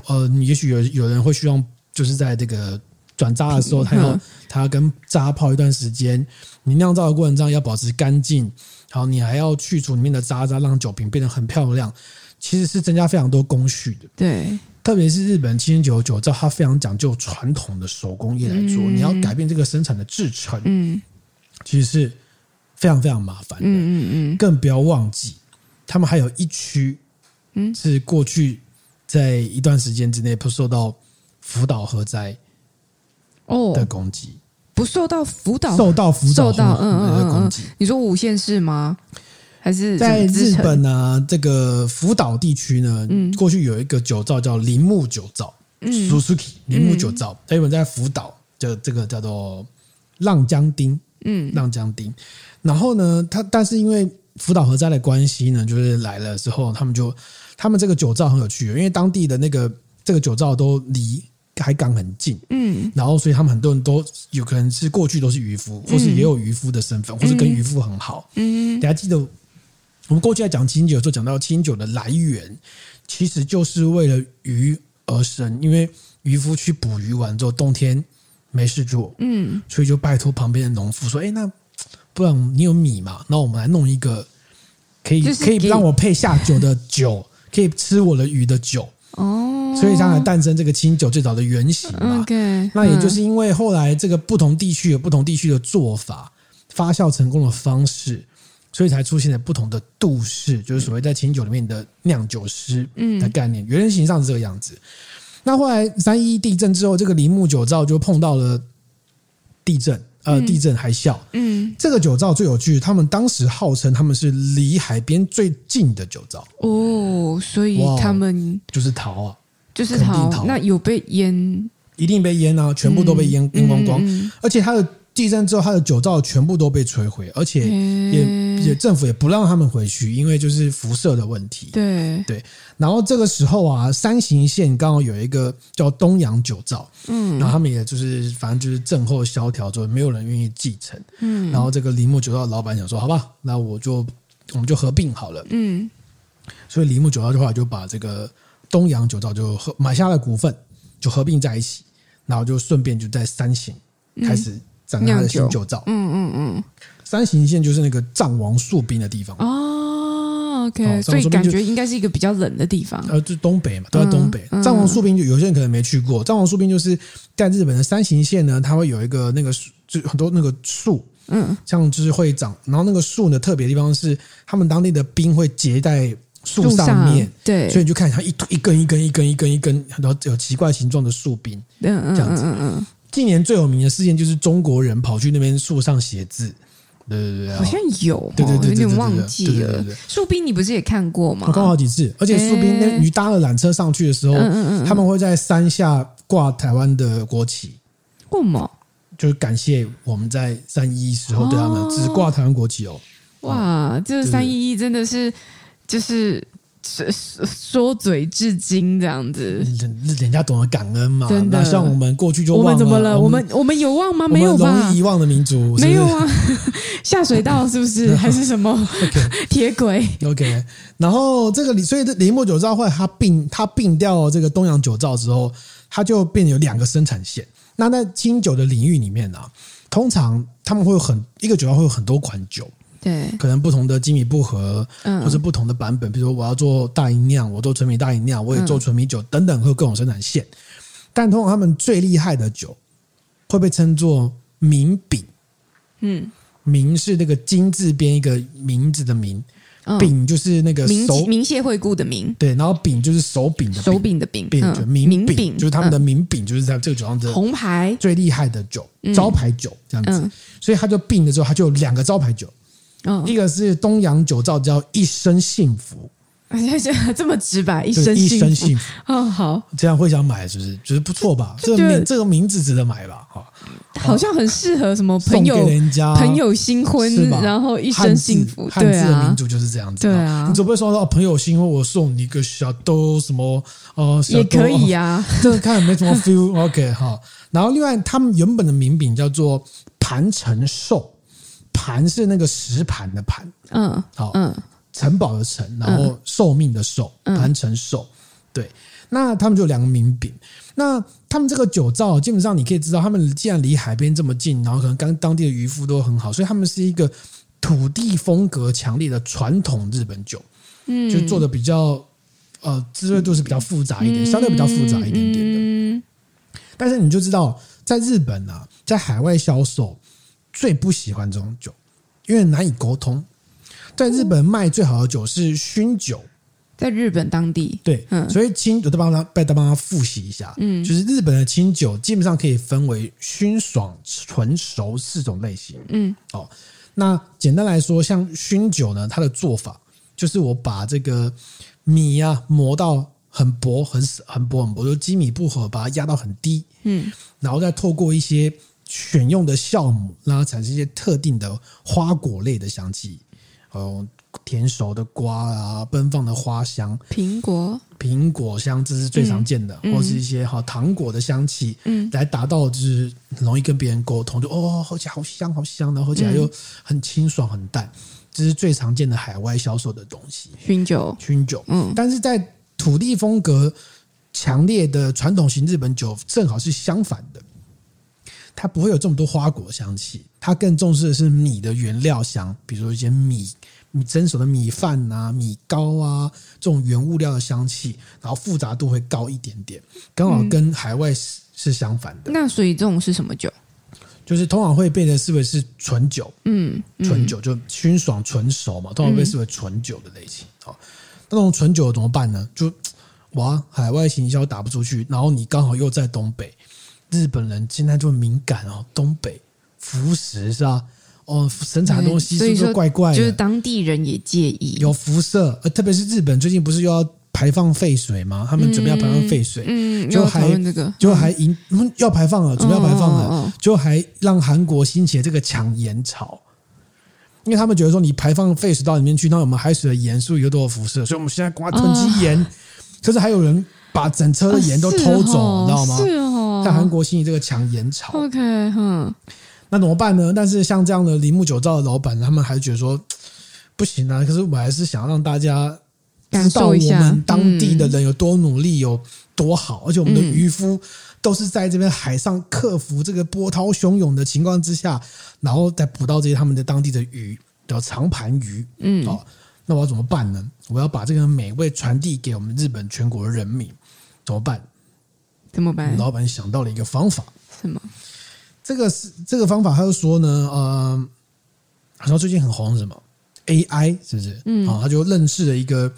[0.05, 2.79] 呃，你也许有有人会希望就是在这个
[3.15, 6.23] 转渣的时候，它要它要跟渣泡一段时间，
[6.63, 8.43] 你酿造的过程中要保持干净，
[8.91, 11.91] 然后你还要去除里面的渣渣，让酒瓶变得很漂亮，
[12.39, 14.07] 其实是增加非常多工序的。
[14.15, 14.57] 对。
[14.87, 18.81] 特别是日本七千九酒造，它非常讲究传统的手工业来做。
[18.85, 21.01] 嗯、你要改变这个生产的制程，嗯，
[21.65, 22.11] 其实是
[22.77, 23.65] 非常非常麻烦的。
[23.65, 24.37] 嗯嗯嗯。
[24.37, 25.35] 更不要忘记，
[25.85, 26.97] 他们还有一区，
[27.55, 28.61] 嗯，是过去
[29.05, 30.95] 在一段时间之内不受到
[31.41, 32.33] 福岛核灾
[33.47, 34.37] 哦的攻击，
[34.73, 36.45] 不受到福岛受到福岛
[36.77, 37.63] 核的攻击。
[37.77, 38.95] 你说五县市吗？
[39.67, 41.25] 还是在日本呢？
[41.27, 47.37] 这个福岛地区呢，嗯、过去有一个酒造叫铃木酒造，Suzuki 铃木酒造。
[47.45, 49.67] 在日本在福岛，就这个叫做
[50.19, 52.13] 浪江町，嗯，浪江町。
[52.61, 57.13] 然后呢，他但是因为福岛核灾的关系呢，就是来了之后，他们就
[57.57, 59.69] 他们这个酒造很有趣，因为当地的那个
[60.01, 61.21] 这个酒造都离
[61.57, 64.01] 海港很近，嗯，然后所以他们很多人都
[64.31, 69.27] 有可能是过去都是渔夫，或是也有渔夫的身份，或是跟渔夫很好，嗯，大家记得。
[70.07, 72.57] 我们过去在讲清酒的时候，讲到清酒的来源，
[73.07, 75.57] 其实就是为了鱼而生。
[75.61, 75.89] 因为
[76.23, 78.03] 渔夫去捕鱼完之后，冬天
[78.51, 81.51] 没事做，嗯，所以就拜托旁边的农夫说：“哎，那
[82.13, 83.23] 不然你有米嘛？
[83.27, 84.25] 那我们来弄一个
[85.03, 92.21] 可以可以让我配下酒的酒， 可以吃我的鱼的酒。”哦，所以才诞生这个清酒最早的原型嘛。
[92.21, 96.31] OK，那也就是因为后来这个不同地区有不同地区的做法，
[96.69, 98.23] 发酵成功的方式。
[98.77, 102.87] 所以才出现了不同的度式，就是所谓在清酒里面的酿酒师
[103.19, 103.65] 的概念。
[103.65, 104.77] 原型上是这个样子。
[105.43, 108.61] 那后来三一地震之后，这个铃木酒造就碰到了
[109.65, 111.17] 地震，呃，地震海啸。
[111.33, 116.47] 嗯，这个酒造最有趣，他们当时号称他们是离海边最近的酒造。
[116.59, 119.35] 哦，所以他们就是逃啊，
[119.73, 120.45] 就是逃。
[120.45, 121.67] 那有被淹？
[121.95, 124.31] 一定被淹啊，全部都被淹淹光光。
[124.43, 124.87] 而且它的
[125.17, 128.47] 地震之后，他的酒造全部都被摧毁，而且也。
[128.57, 131.69] 也政府也不让他们回去，因为就是辐射的问题。
[131.71, 132.43] 对对，
[132.75, 140.99] 然后这个时候啊，山形县刚好有一个叫东洋酒造，嗯，然后他们也就是反正就是震后萧条，就没有人愿意继承。
[141.19, 144.05] 嗯，然后这个铃木酒造的老板想说，好吧，那我就
[144.51, 145.45] 我们就合并好了。
[145.51, 145.89] 嗯，
[146.67, 148.29] 所以铃木酒造的话就把这个
[148.69, 150.53] 东洋酒造就合买下了股份，
[150.99, 151.83] 就合并在一起，
[152.25, 153.73] 然后就顺便就在山形
[154.23, 155.83] 开始展开他的新酒造。
[155.85, 156.63] 嗯嗯嗯。
[157.03, 163.01] 山形县就是那个藏王树冰的地方哦，OK，哦，所以感觉应该是一一个比较冷的地方。
[163.07, 164.45] 呃，就东北嘛，都在东北。
[164.51, 166.99] 嗯、藏王树冰就有些人可能没去过，藏王树冰就是
[167.33, 172.53] 在日本的山形县呢，它会有一个那个树，就很多那个树，嗯，像就是会长。
[172.65, 182.43] 然后那个树呢，特别的地方是他们当地的冰会结在树上面，对，所以你就看它一一根一根一根一根一根，很多有奇怪形状的树冰，嗯嗯，这样子。
[182.43, 182.85] 嗯嗯。
[183.17, 186.53] 近年最有名的事件就是中国人跑去那边树上写字。
[187.09, 189.83] 对对对，好像有，对对对，有点忘记了。
[190.07, 191.47] 树冰你不是也看过吗？
[191.47, 194.35] 我看过好几次，而且树冰那你搭了缆车上去的时候，
[194.85, 197.73] 他们会在山下挂台湾的国旗。
[198.29, 198.69] 为什么？
[199.17, 202.99] 就是感谢我们在三一时候对他们只挂台湾国旗哦。
[203.41, 205.33] 哇，这三一一真的是
[205.87, 206.45] 就是。
[207.11, 209.43] 说说嘴至今这样子，
[209.79, 211.27] 人人家懂得感恩嘛？
[211.27, 213.19] 真的，像我们过去就忘了，我们怎么了？
[213.19, 214.27] 我们我们有忘吗？
[214.27, 214.79] 没有吧？
[214.79, 216.27] 容易遗忘的民族没有啊？
[217.03, 218.15] 下水道是不是？
[218.17, 218.87] 还是什么
[219.49, 220.63] 铁轨？OK。
[220.97, 225.51] 然后这个所以这铃木酒造会它并它并掉这个东洋酒造之后，
[225.89, 227.45] 它就变有两个生产线。
[227.75, 229.51] 那在清酒的领域里面呢、啊，
[229.89, 232.67] 通常他们会有很一个酒造会有很多款酒。
[233.01, 240.45] 对，可能不同的精米不合，嗯，或是不同的版本，比如说我要做大吟酿，我做纯米大吟酿，我也做纯米酒等等，会有各种生产线。
[241.13, 242.75] 但通常他们最厉害的酒
[243.49, 245.23] 会被称作名饼，
[246.01, 246.31] 嗯，
[246.63, 249.43] 名是那个金字边一个名字的名，
[249.99, 257.95] 饼就是那个手名谢惠顾的名，对，然后饼就是手柄的手柄的柄，饼就名饼，就是他们的名饼，就是在这个酒上的红牌。
[257.99, 260.29] 最厉害的酒，招牌酒这样子，
[260.59, 262.51] 所以他就并了之后，他就有两个招牌酒。
[263.25, 266.09] 一个是东洋酒造叫一生幸福，
[267.15, 268.83] 这么直白，一生一生幸福。
[269.13, 270.77] 哦，好，这样会想买是不是？
[270.83, 271.55] 觉得不错吧？
[271.61, 273.27] 这个名这个名字值得买吧？
[273.29, 273.45] 哈，
[273.99, 276.15] 好像很适合什么朋友人家。
[276.15, 283.61] 朋友新婚，然后一生幸福，汉字的民族就是这样子，对啊，你总不会说到朋友新婚，我送你一个小兜什么
[283.95, 287.19] 呃，也可以呀，这个看没什么 feel，OK 哈。
[287.51, 289.61] 然后另外他们原本的名饼叫做
[289.99, 291.11] 盘城寿。
[291.77, 294.51] 盘是那个石盘的盘，嗯，好，嗯，
[294.91, 298.03] 城堡的城，然后寿命的寿，盘城寿，
[298.51, 298.67] 对。
[299.09, 300.33] 那他们就有两个名饼。
[300.75, 307.09] 那他们这个酒造，基本上你可以知道，他们既然离海边这么近，然后可能刚当地的渔夫都很好，所以他们是一个
[307.61, 310.41] 土地风格强烈的传统日本酒，
[310.87, 312.03] 嗯，就做的比较
[312.61, 315.57] 呃滋味度是比较复杂一点，相对比较复杂一点点的。
[315.59, 316.03] 嗯，
[316.75, 319.95] 但是你就知道，在日本啊，在海外销售。
[320.59, 321.71] 最不喜欢这种酒，
[322.25, 323.23] 因为难以沟通。
[323.95, 326.19] 在日本卖最好的酒是熏酒，
[326.75, 327.79] 在日本当地。
[327.83, 336.49] 对，嗯，所以清我再帮他再帮他复习一下，嗯，就是日本的清酒基本上可以分为熏、爽、纯、熟四种类型，嗯，哦，
[336.95, 339.79] 那简单来说，像熏酒呢，它的做法
[340.15, 341.31] 就是我把这个
[341.83, 348.51] 米啊磨到很薄、很很薄、很薄，就精米不合把它压到很低，嗯，然后再透过一些。
[348.87, 353.19] 选用的酵母让它产生一些特定的花果类的香气，
[353.71, 354.05] 哦，
[354.45, 366.49] 甜熟的瓜啊，奔放的花香，苹果，苹果香，这是最常见的，嗯、或是一些哈糖果的香气，嗯，来达到就是容易跟别人沟通，就哦，喝起来好香好香，然后喝起来又
[366.83, 367.91] 很清爽很淡，
[368.31, 373.73] 这是最常见的海外销售的东西，熏酒，熏酒，嗯，但是在土地风格
[374.31, 377.41] 强烈的传统型日本酒，正好是相反的。
[378.59, 383.47] 它不会有这么多花果香气，它更重视的是米的原料香，比如说一些米
[383.91, 389.79] 米蒸熟的米饭啊、米糕啊这种原物料的香气，然后复杂度会高一点点，
[390.15, 392.31] 刚好跟海外是是相反的。
[392.31, 393.53] 嗯、那所以这种是什么酒？
[394.25, 400.47] 就是通常会被视为是纯酒，嗯，纯酒就清爽纯熟嘛，通常被视为纯酒的类型。
[400.63, 400.85] 好、嗯，
[401.29, 402.49] 那种纯酒怎么办呢？
[402.55, 402.73] 就
[403.33, 406.51] 哇，海外行销打不出去，然后你刚好又在东北。
[407.11, 409.41] 日本人现在就敏感哦，东北
[409.77, 410.83] 辐射是吧？
[411.25, 413.17] 哦，生产东西是不是怪怪的？
[413.17, 418.47] 就是当地人也介意有辐射，呃，特别是日本最近不是又要排放废水吗？
[418.49, 421.55] 他们准备要排放废水，嗯，就还那个，就还引，
[421.97, 426.39] 要排放了，准备要排放了，就还让韩国兴起这个抢盐潮，
[427.43, 431.05] 因为他们觉得说你排放废水到里面去，那我们海水的盐是不是有多少辐射？
[431.05, 432.45] 所以我们现在赶快囤积盐，
[433.03, 435.97] 可是还有人把整车的盐都偷走，你知道吗？
[435.97, 436.26] 是哦。
[436.67, 439.13] 在韩国兴起这个抢盐潮，OK，哼，
[439.69, 440.33] 那怎么办呢？
[440.33, 442.99] 但是像这样的铃木酒造的老板，他们还是觉得说
[443.75, 444.23] 不行啊。
[444.25, 445.77] 可是我还是想要让大家
[446.31, 448.99] 知道我们当地的人有多努力，有
[449.35, 450.79] 多好，而且我们的渔夫
[451.21, 454.99] 都是在这边海上克服这个波涛汹涌的情况之下，
[455.39, 458.65] 然后再捕到这些他们的当地的鱼，叫长盘鱼。
[458.79, 459.25] 嗯，好，
[459.65, 460.45] 那我要怎么办呢？
[460.67, 463.69] 我要把这个美味传递给我们日本全国的人民，
[464.25, 464.61] 怎么办？
[465.57, 465.97] 怎么办？
[465.97, 467.23] 老板想到了一个方法，
[467.59, 467.81] 什么？
[468.63, 471.09] 这个是这个方法，他就说呢，呃，
[471.97, 473.03] 好像最近很红，什么
[473.47, 474.39] AI 是不是？
[474.45, 475.91] 嗯，啊，他就认识了一个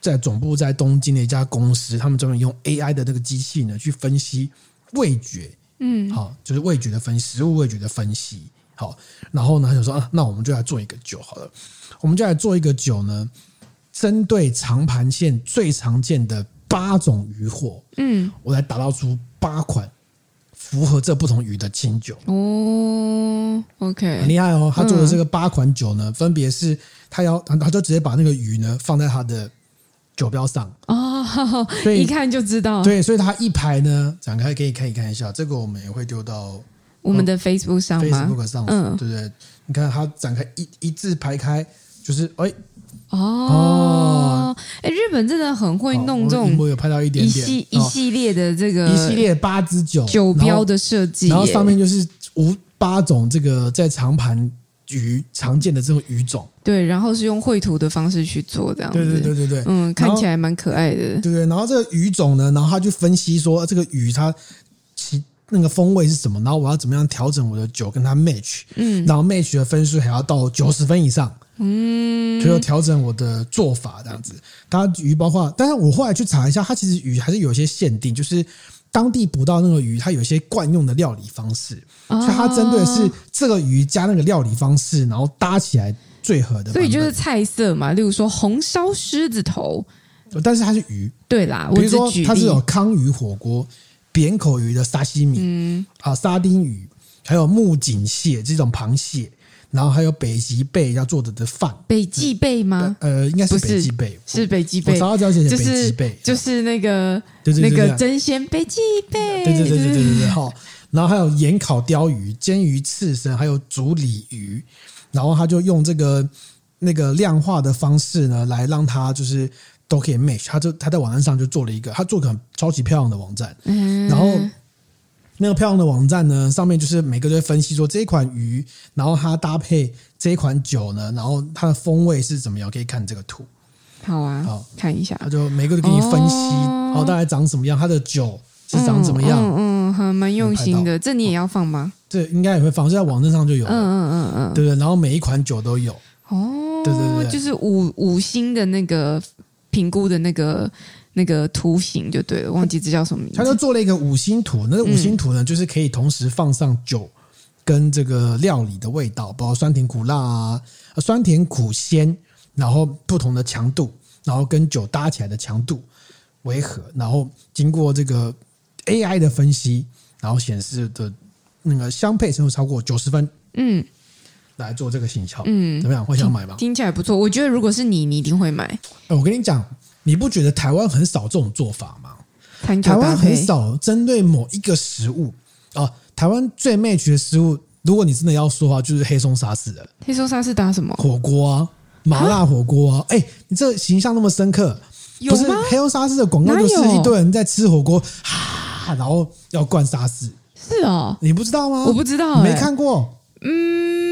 [0.00, 4.50] 在总部在东京的一家公司，他们专门用 AI 的那个机器呢，去分析
[4.94, 8.98] 味觉，嗯，好，就是味觉的分析，食物味觉的分析，好，
[9.30, 11.48] 然后呢，他就说啊，那我们就来做一个酒好了，
[12.00, 13.30] 我们就来做一个酒呢，
[13.92, 16.44] 针对长盘线最常见的。
[16.68, 19.90] 八种鱼货，嗯，我来打造出八款
[20.52, 22.14] 符合这不同鱼的清酒。
[22.26, 24.70] 哦，哦，OK，很厉害哦。
[24.74, 26.78] 他做的这个八款酒呢，嗯、分别是
[27.08, 29.50] 他要，他就直接把那个鱼呢放在他的
[30.14, 31.24] 酒标上哦，
[31.82, 32.84] 所以一看就知道。
[32.84, 36.60] 对，所以他一排呢展开可以看一看一下，这个我们也会丢到
[37.00, 39.32] 我们的 Facebook 上吗？Facebook 上，嗯，对不对？
[39.64, 41.64] 你看他展开一一字排开，
[42.04, 42.52] 就是哎。
[43.10, 54.50] 哦，哎，日本真的很会弄这种，我有拍到一点点一系一系列的这个一系列八支酒酒标的设计，然后上面就是五八种这个在长盘
[54.90, 64.34] 鱼常见的这种鱼种，对，然后是用绘图的方式去做这样子，对对对对对，嗯，看起来蛮可爱的，对对，然后这个鱼种呢，然后他就分析说这个鱼它
[64.94, 71.32] 其那个风味是什么，然后我要怎么样调整我的酒跟它 match，嗯，然后 match 的分数还要到九十分以上。
[71.58, 74.34] 嗯，就要调整我的做法这样子。
[74.70, 78.44] 它鱼包括，但是我后来去查一下，它其实鱼还是有一些限定，就是
[78.90, 86.72] 当地捕到那个鱼，它有一些惯用的料理方式，哦、所以它针对的是这个鱼加那个料理方式，然后搭起来最合的。
[86.72, 89.84] 所以就是菜色嘛，例如说红烧狮子头，
[90.42, 93.66] 但是它是鱼，对啦，比如说它是有康鱼火锅、
[94.12, 95.86] 扁口鱼的沙西米，嗯。
[96.00, 96.88] 啊，沙丁鱼，
[97.24, 99.30] 还有木槿蟹这种螃蟹。
[99.70, 102.96] 然后还有北极贝要做的的饭，北极贝吗？
[103.00, 104.94] 呃，应该是北极贝，是北极贝。
[104.94, 109.44] 我早上了解北极贝，就是那个那个真鲜北极贝。
[109.44, 110.28] 对对对对对对对。
[110.28, 110.50] 好，
[110.90, 114.64] 然后还有盐烤鲷鱼、煎鱼刺身，还有煮鲤鱼。
[115.12, 116.26] 然后他就用这个
[116.78, 119.50] 那个量化的方式呢，来让他就是
[119.86, 120.46] 都可以 match。
[120.46, 123.54] 他就他在网站上就做了一个，他做个很超级漂亮的网站。
[123.64, 124.26] 嗯，然后。
[125.40, 132.68] 那个漂亮的网站呢，上面就是每个都会分析说这一款鱼，然后它搭配这一款酒呢，然后它的风味是怎么样？
[132.70, 133.44] 可以看这个图。
[134.04, 135.16] 好啊，好看一下。
[135.20, 139.38] 他就每个都给你分析，哦，好，大概长什么样，它的酒是长怎么样？
[139.40, 140.98] 嗯嗯，很蛮用心的。
[140.98, 141.92] 这你也要放吗？
[142.08, 143.64] 这应该也会放，在网站上就有。
[143.66, 144.78] 嗯嗯嗯嗯，对不对？
[144.78, 145.92] 然后每一款酒都有。
[146.28, 149.22] 哦，对对对，就是五五星的那个
[149.70, 150.70] 评估的那个。
[151.18, 153.38] 那个图形就对了，忘记这叫什么名字。
[153.38, 157.10] 他就做了一个五星图，那个五星图呢，就是可以同时放上酒
[157.64, 160.62] 跟这个料理的味道，包括酸甜苦辣啊，
[160.98, 162.16] 酸甜苦鲜，
[162.54, 165.82] 然后不同的强度，然后跟酒搭起来的强度
[166.42, 168.32] 为何，然后经过这个
[168.86, 169.84] AI 的分析，
[170.20, 171.12] 然后显示的
[171.62, 173.84] 那个相配程度超过九十分，嗯，
[174.58, 176.04] 来做这个行销，嗯，怎么样？
[176.04, 176.54] 会想买吗？
[176.58, 178.78] 听起来不错，我觉得如果是你，你一定会买。
[179.08, 179.64] 我跟你讲。
[180.04, 182.12] 你不觉得台湾很少这种做法吗？
[182.80, 185.34] 台湾很少针对某一个食物
[185.74, 185.90] 啊。
[186.16, 189.86] 台湾最 match 的食物，如果你真的要说的话，就是黑松沙士的。
[190.06, 190.94] 黑松沙士搭什么？
[190.96, 191.68] 火锅啊，
[192.04, 193.04] 麻辣火锅啊。
[193.10, 194.80] 哎、欸，你这形象那么深刻，
[195.18, 195.30] 有？
[195.30, 200.30] 不是黑松沙士的广告就是一堆人在吃火锅，哈，然后要灌沙士。
[200.56, 201.84] 是哦，你不知道吗？
[201.84, 203.12] 我不知道、欸，没看过。
[203.42, 204.07] 嗯。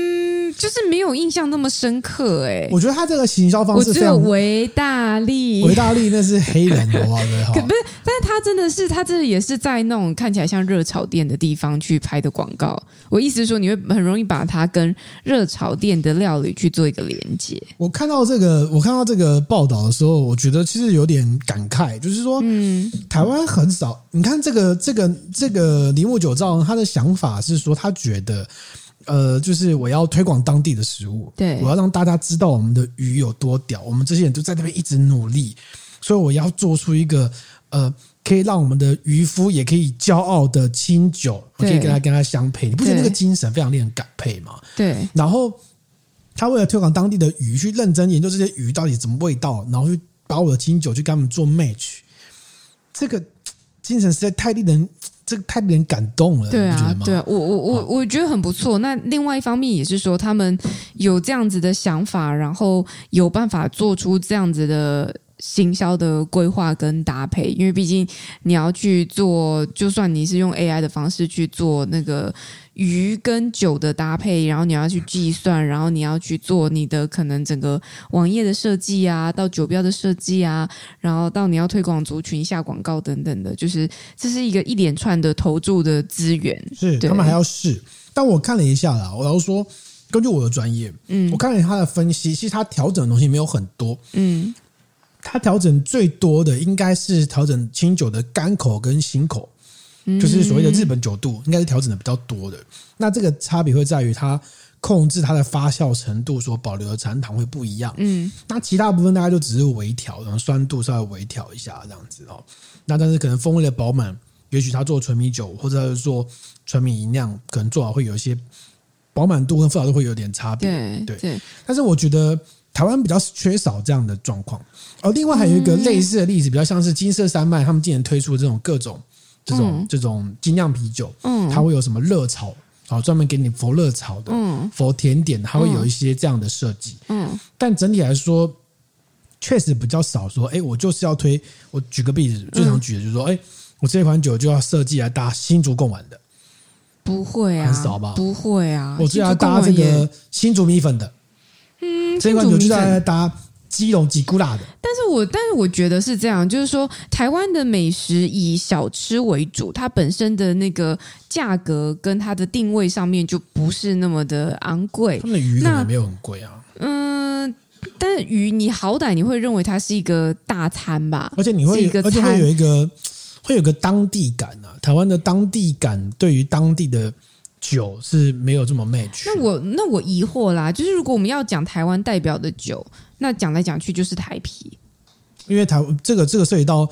[0.56, 12.80] 就是没有印象那么深刻哎、欸，我觉得他这个行销方式，我只有维大利，维大利那是黑人的话，对哈，不是，但是他真的是，他这也是在那种看起来像热炒店的地方去拍的广告。
[13.10, 17.62] 我意思是说，你会很容易把它跟热炒店的料理去做一个连接。
[17.76, 24.02] 我看到这个，我看到这个报道的时候，我觉得其实有点感慨，就是说，嗯，台湾很少。
[24.10, 28.46] 你看这个，这个，这个铃木九造，他的想法是说，他觉得。
[29.06, 33.80] 呃，就是我要推广当地的食物，对，我要让大家知道我们的鱼有多屌。
[33.82, 35.56] 我们这些人都在那边一直努力，
[36.00, 37.30] 所以我要做出一个
[37.70, 37.92] 呃，
[38.24, 42.68] 可以让我们的渔夫也可以骄傲的清酒，我可以跟他跟他相配。
[42.68, 44.60] 你不觉得这个精神非常令人感佩吗？
[44.76, 45.06] 对。
[45.14, 45.52] 然后
[46.34, 51.98] 他为了推广当地的鱼，去认真研究这些鱼到底什么味道，然后去把我的清酒去跟他们做 match，
[52.92, 53.22] 这个
[53.82, 54.88] 精神实在太令人。
[55.26, 58.78] 这个太令人感动了，对啊，对啊，我我我我觉得很不错。
[58.78, 60.56] 那另外一方面也是说，他们
[60.94, 67.50] 有这样子的想法，然后有办法做出这样子的行销的规划跟搭配。
[67.50, 68.06] 因为毕竟
[68.42, 72.34] 你要去做，就算你是用 AI 的方式去做那个。
[72.76, 80.68] 鱼跟酒的搭配，然后你要去计算，然后你要去做你的可能整个网页的设计啊，到酒标的设计啊，
[81.00, 86.62] 然后到你要推广族群下广告等等的，就是这是一个一连串的投注的资源。
[86.78, 87.82] 是，他们还要试。
[88.12, 89.66] 但我看了一下啦，我要说，
[90.10, 94.54] 根据我的专业，嗯，我看了他的分析，其实他调整的东西没有很多，嗯，
[95.32, 99.48] 他调整最多的应该是调整清酒的干口跟醒口。
[100.20, 102.56] 就是所谓的日本酒度，应该是调整的比较多的。
[102.96, 104.40] 那这个差别会在于它
[104.78, 107.92] 控制它的发酵程度所保留的残糖会不一样。
[107.96, 112.40] 嗯，那其他部分大家就只是微调，然后酸度稍微微调一下这样子哦。
[112.84, 114.16] 那但是可能风味的饱满，
[114.50, 116.24] 也许他做纯米酒或者是做
[116.66, 118.38] 纯米吟酿，可能做好会有一些
[119.12, 120.70] 饱满度跟复杂度会有点差别。
[120.70, 122.38] 对对对，但是我觉得
[122.76, 124.60] 台湾比较缺少这样的状况。
[125.00, 129.00] 哦，另外还有一个类似的例子，比较像是金色山脉，他们今年推出这种各种
[129.46, 132.54] 这种、嗯、这种精酿啤酒，嗯，它会有什么热炒，
[132.90, 138.54] 哦，专门给你佛热炒的，嗯，佛甜点，它会有一些这样的设计，嗯，但整体来说，
[139.40, 143.38] 确实比较少说，哎，我就是要推，我举个例子，最常举的就是说，哎，
[143.80, 146.20] 我这款酒就要设计来搭新竹贡丸的，
[147.02, 148.12] 不会啊，很少吧？
[148.14, 151.10] 不会啊，我就要搭这个新竹米粉的，
[151.80, 153.32] 嗯，这款酒就要搭。
[153.68, 160.98] 基隆吉古拉的，但是我但是我觉得是这样，就是说台湾的美食以小吃为主，它本身的那个
[161.28, 165.18] 价格跟它的定位上面就不是那么的昂贵。
[165.18, 166.52] 他们的鱼可能也没有很贵啊。
[166.78, 167.54] 嗯，
[167.98, 171.30] 但是鱼你好歹你会认为它是一个大餐吧？
[171.36, 172.88] 而且你会，而且会有一个
[173.42, 174.72] 会有个当地感啊。
[174.80, 177.12] 台湾的当地感对于当地的
[177.70, 179.22] 酒是没有这么 match。
[179.26, 182.86] 那我那我疑惑啦，就是如果我们要讲台湾代表的酒。
[183.18, 184.76] 那讲来讲去就是台啤，
[185.46, 186.86] 因为台这个这个涉及到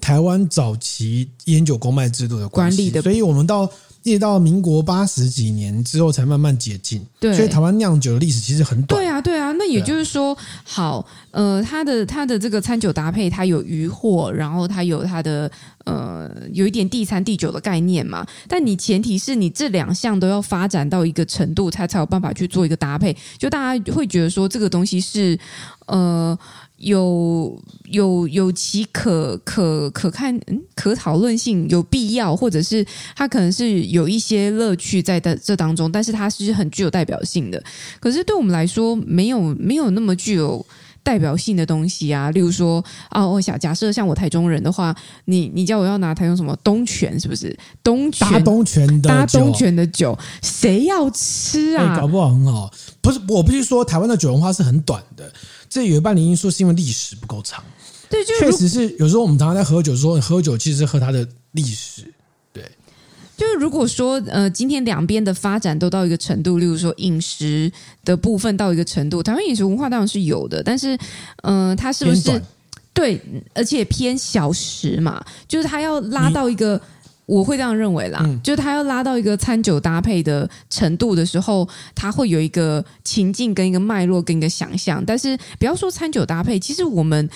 [0.00, 3.70] 台湾早期烟酒公卖制度的管理的，所以我们到
[4.02, 7.04] 一直到民国八十几年之后才慢慢解禁。
[7.18, 9.00] 对，所以台湾酿酒的历史其实很短。
[9.00, 9.52] 对啊，对啊。
[9.52, 15.50] 那也就是说，好，呃，它的它的这个餐酒搭配，它有鱼货，然后它有它的
[15.84, 18.26] 呃，有一点地餐地酒的概念嘛。
[18.48, 23.14] 但你前提是你这两项都要发展到一个程度，它才有办法去做一个搭配。
[23.36, 25.38] 就大家会觉得说，这个东西是
[25.86, 26.38] 呃。
[26.80, 27.60] 有
[27.90, 37.62] 有有其可可可看嗯可讨论性，有必要，或者是它可能是有一些乐趣在的这当中，但是它是很具有代表性的。
[38.00, 40.64] 可是对我们来说，没有没有那么具有
[41.02, 42.30] 代表性的东西啊。
[42.30, 51.92] 例如说啊，我想假设像我台中人的话，你你叫我要拿台中什么东泉，是不是东泉搭东泉的搭东泉的酒，谁要吃啊？
[51.92, 52.70] 欸，搞不好很好。
[53.02, 55.30] 不是，我不是说台湾的酒文化是很短的。
[55.70, 57.64] 这有一半的因素是因为历史不够长，
[58.10, 62.02] 对，就确实是有时候我们常常在喝酒，的时候喝酒其实是喝它的历史，
[62.52, 62.62] 对。
[63.36, 67.70] 就是如果说呃，今天两边的发展都到一个程度，例如说饮食
[68.04, 70.94] 的部分到一个程度，台湾饮食文化当然是有的，但是
[71.44, 72.42] 嗯、呃，它是不是
[72.92, 73.18] 对，
[73.54, 76.78] 而且偏小食嘛，就是它要拉到一个。
[77.30, 85.04] 我会这样认为啦，嗯、就是他要拉到一个餐酒搭配的程度的时候，他会有一个情境跟一个脉络跟一个想象。
[85.06, 87.30] 但是不要说餐酒搭配，其实我们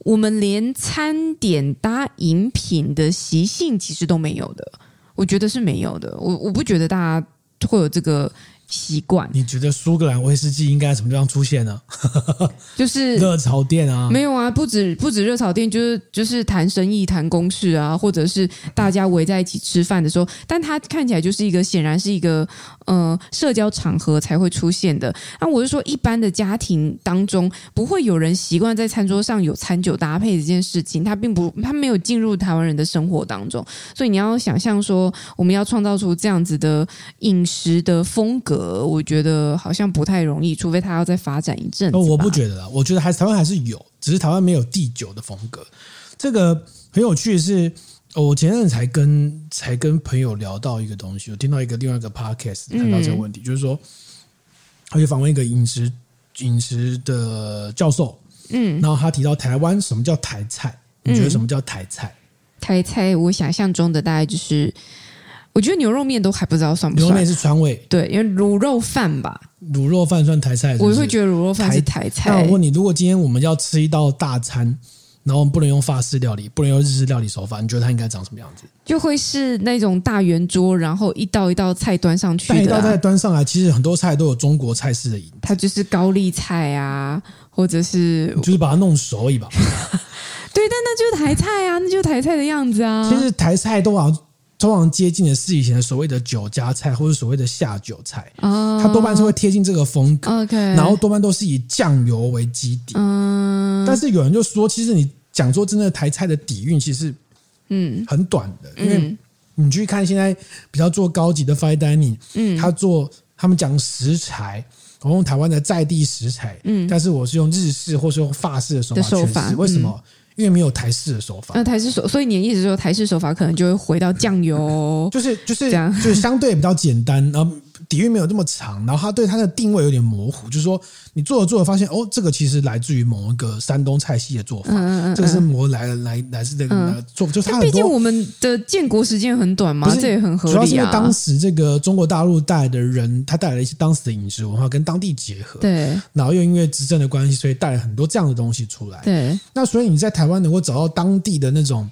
[0.00, 4.72] 我们连餐点搭饮品的习性其实都没有的，
[5.14, 6.16] 我觉得是没有的。
[6.18, 7.26] 我我不觉得大家
[7.68, 8.30] 会有这个。
[8.66, 9.28] 习惯？
[9.32, 11.80] 你觉得苏格兰威士忌应该什么地方出现呢？
[12.76, 14.08] 就是 热炒店啊？
[14.10, 22.46] 没有啊，不止不止热炒店，就是就是谈生意、谈公事啊，或者是大家围在一起吃饭的时候，但它看起来就是一个显然是一个
[22.86, 25.14] 呃社交场合才会出现的。
[25.40, 33.64] 那我是说，一般的家庭当中不会有人习惯在餐桌上有餐酒搭配这件事情，它并不，它没有进入台湾人的生活当中，
[33.94, 36.86] 所以你要想象说，我们要创造出这样子的
[37.20, 38.55] 饮食的风格。
[38.56, 41.96] 呃，我觉得好像不太容易，除非他要再发展一阵子。
[41.98, 45.64] 我不觉得啦，我觉得还是台湾还是有，只是台湾没有第九的风格。
[46.16, 46.54] 这个
[46.90, 47.70] 很有趣的是，
[48.14, 53.78] 我前阵才跟才跟朋友聊到一个东西，我听到一个另外一个 podcast 谈到这个问题，嗯、就是说，
[54.88, 55.92] 他去访问一个饮食
[56.38, 60.78] 饮食的教授，嗯，然后他提到台湾什么叫台菜？
[61.02, 62.08] 你觉得什么叫台菜？
[62.08, 64.72] 嗯、台菜，我想象中的大概就是。
[65.56, 67.08] 我觉得牛肉面都还不知道算不算。
[67.08, 69.40] 牛肉面是川味，对，因为卤肉饭吧。
[69.72, 70.94] 卤肉饭算台菜是不是？
[70.94, 72.28] 我会觉得卤肉饭是台菜。
[72.28, 74.66] 那我问你，如果今天我们要吃一道大餐，
[75.22, 78.64] 然后我们不能用法式料理，不能用日式料理手法，你觉得它应该长什么样子？
[78.84, 82.54] 就会是那种大圆桌，然后一道一道菜端上去。
[82.62, 85.38] 一道菜端上来，其实很多菜都有中国菜式的影子。
[85.40, 89.48] 它就是高丽菜啊，或者是就是把它弄熟而已吧。
[90.52, 93.10] 对，但那就是台菜啊，那就是台菜的样子啊。
[93.10, 94.18] 其实台菜都好像。
[94.58, 102.94] 通常接近的是以前的所谓的酒家菜，或者所谓的下酒菜，哦、它多半是会贴近这个风格然后多半都是以酱油为基底。
[102.96, 107.14] 嗯、但是有人就说，其实你讲说真的台菜的底蕴其实
[107.68, 108.02] 嗯。
[108.06, 109.16] 很短的，嗯、因为
[109.56, 110.34] 你去看现在
[110.70, 114.64] 比较做高级的 fine dining，嗯，他做他们讲食材，
[115.02, 120.02] 我用台湾的在地食材，嗯，但是我是用日式或是用法式的手法诠释，为什么？
[120.02, 127.50] 嗯因为没有台式的手法，那、呃、台式手，所以你的意思说台式手法可能就会回到酱油， 就是就是这样，就是相对比较简单，然后
[127.88, 130.80] 底蕴没有这么长，然后它对它的定位有点模糊，就是说
[131.16, 137.58] 你做着做着发现哦，这个其实来自于某一个山东菜系的做法，嗯嗯嗯这个是模来来来自这个、嗯、做，就是它。
[137.58, 140.54] 毕竟我们的建国时间很短嘛，这也很合理啊。
[140.54, 149.40] 主要是因为当时这个中国大陆带来的人，他带来了一些当时的饮食文化跟当地结合，对，然后又因为执政的关系，所以带了很多这样的东西出来，对。
[149.54, 151.88] 那所以你在台湾能够找到当地的那种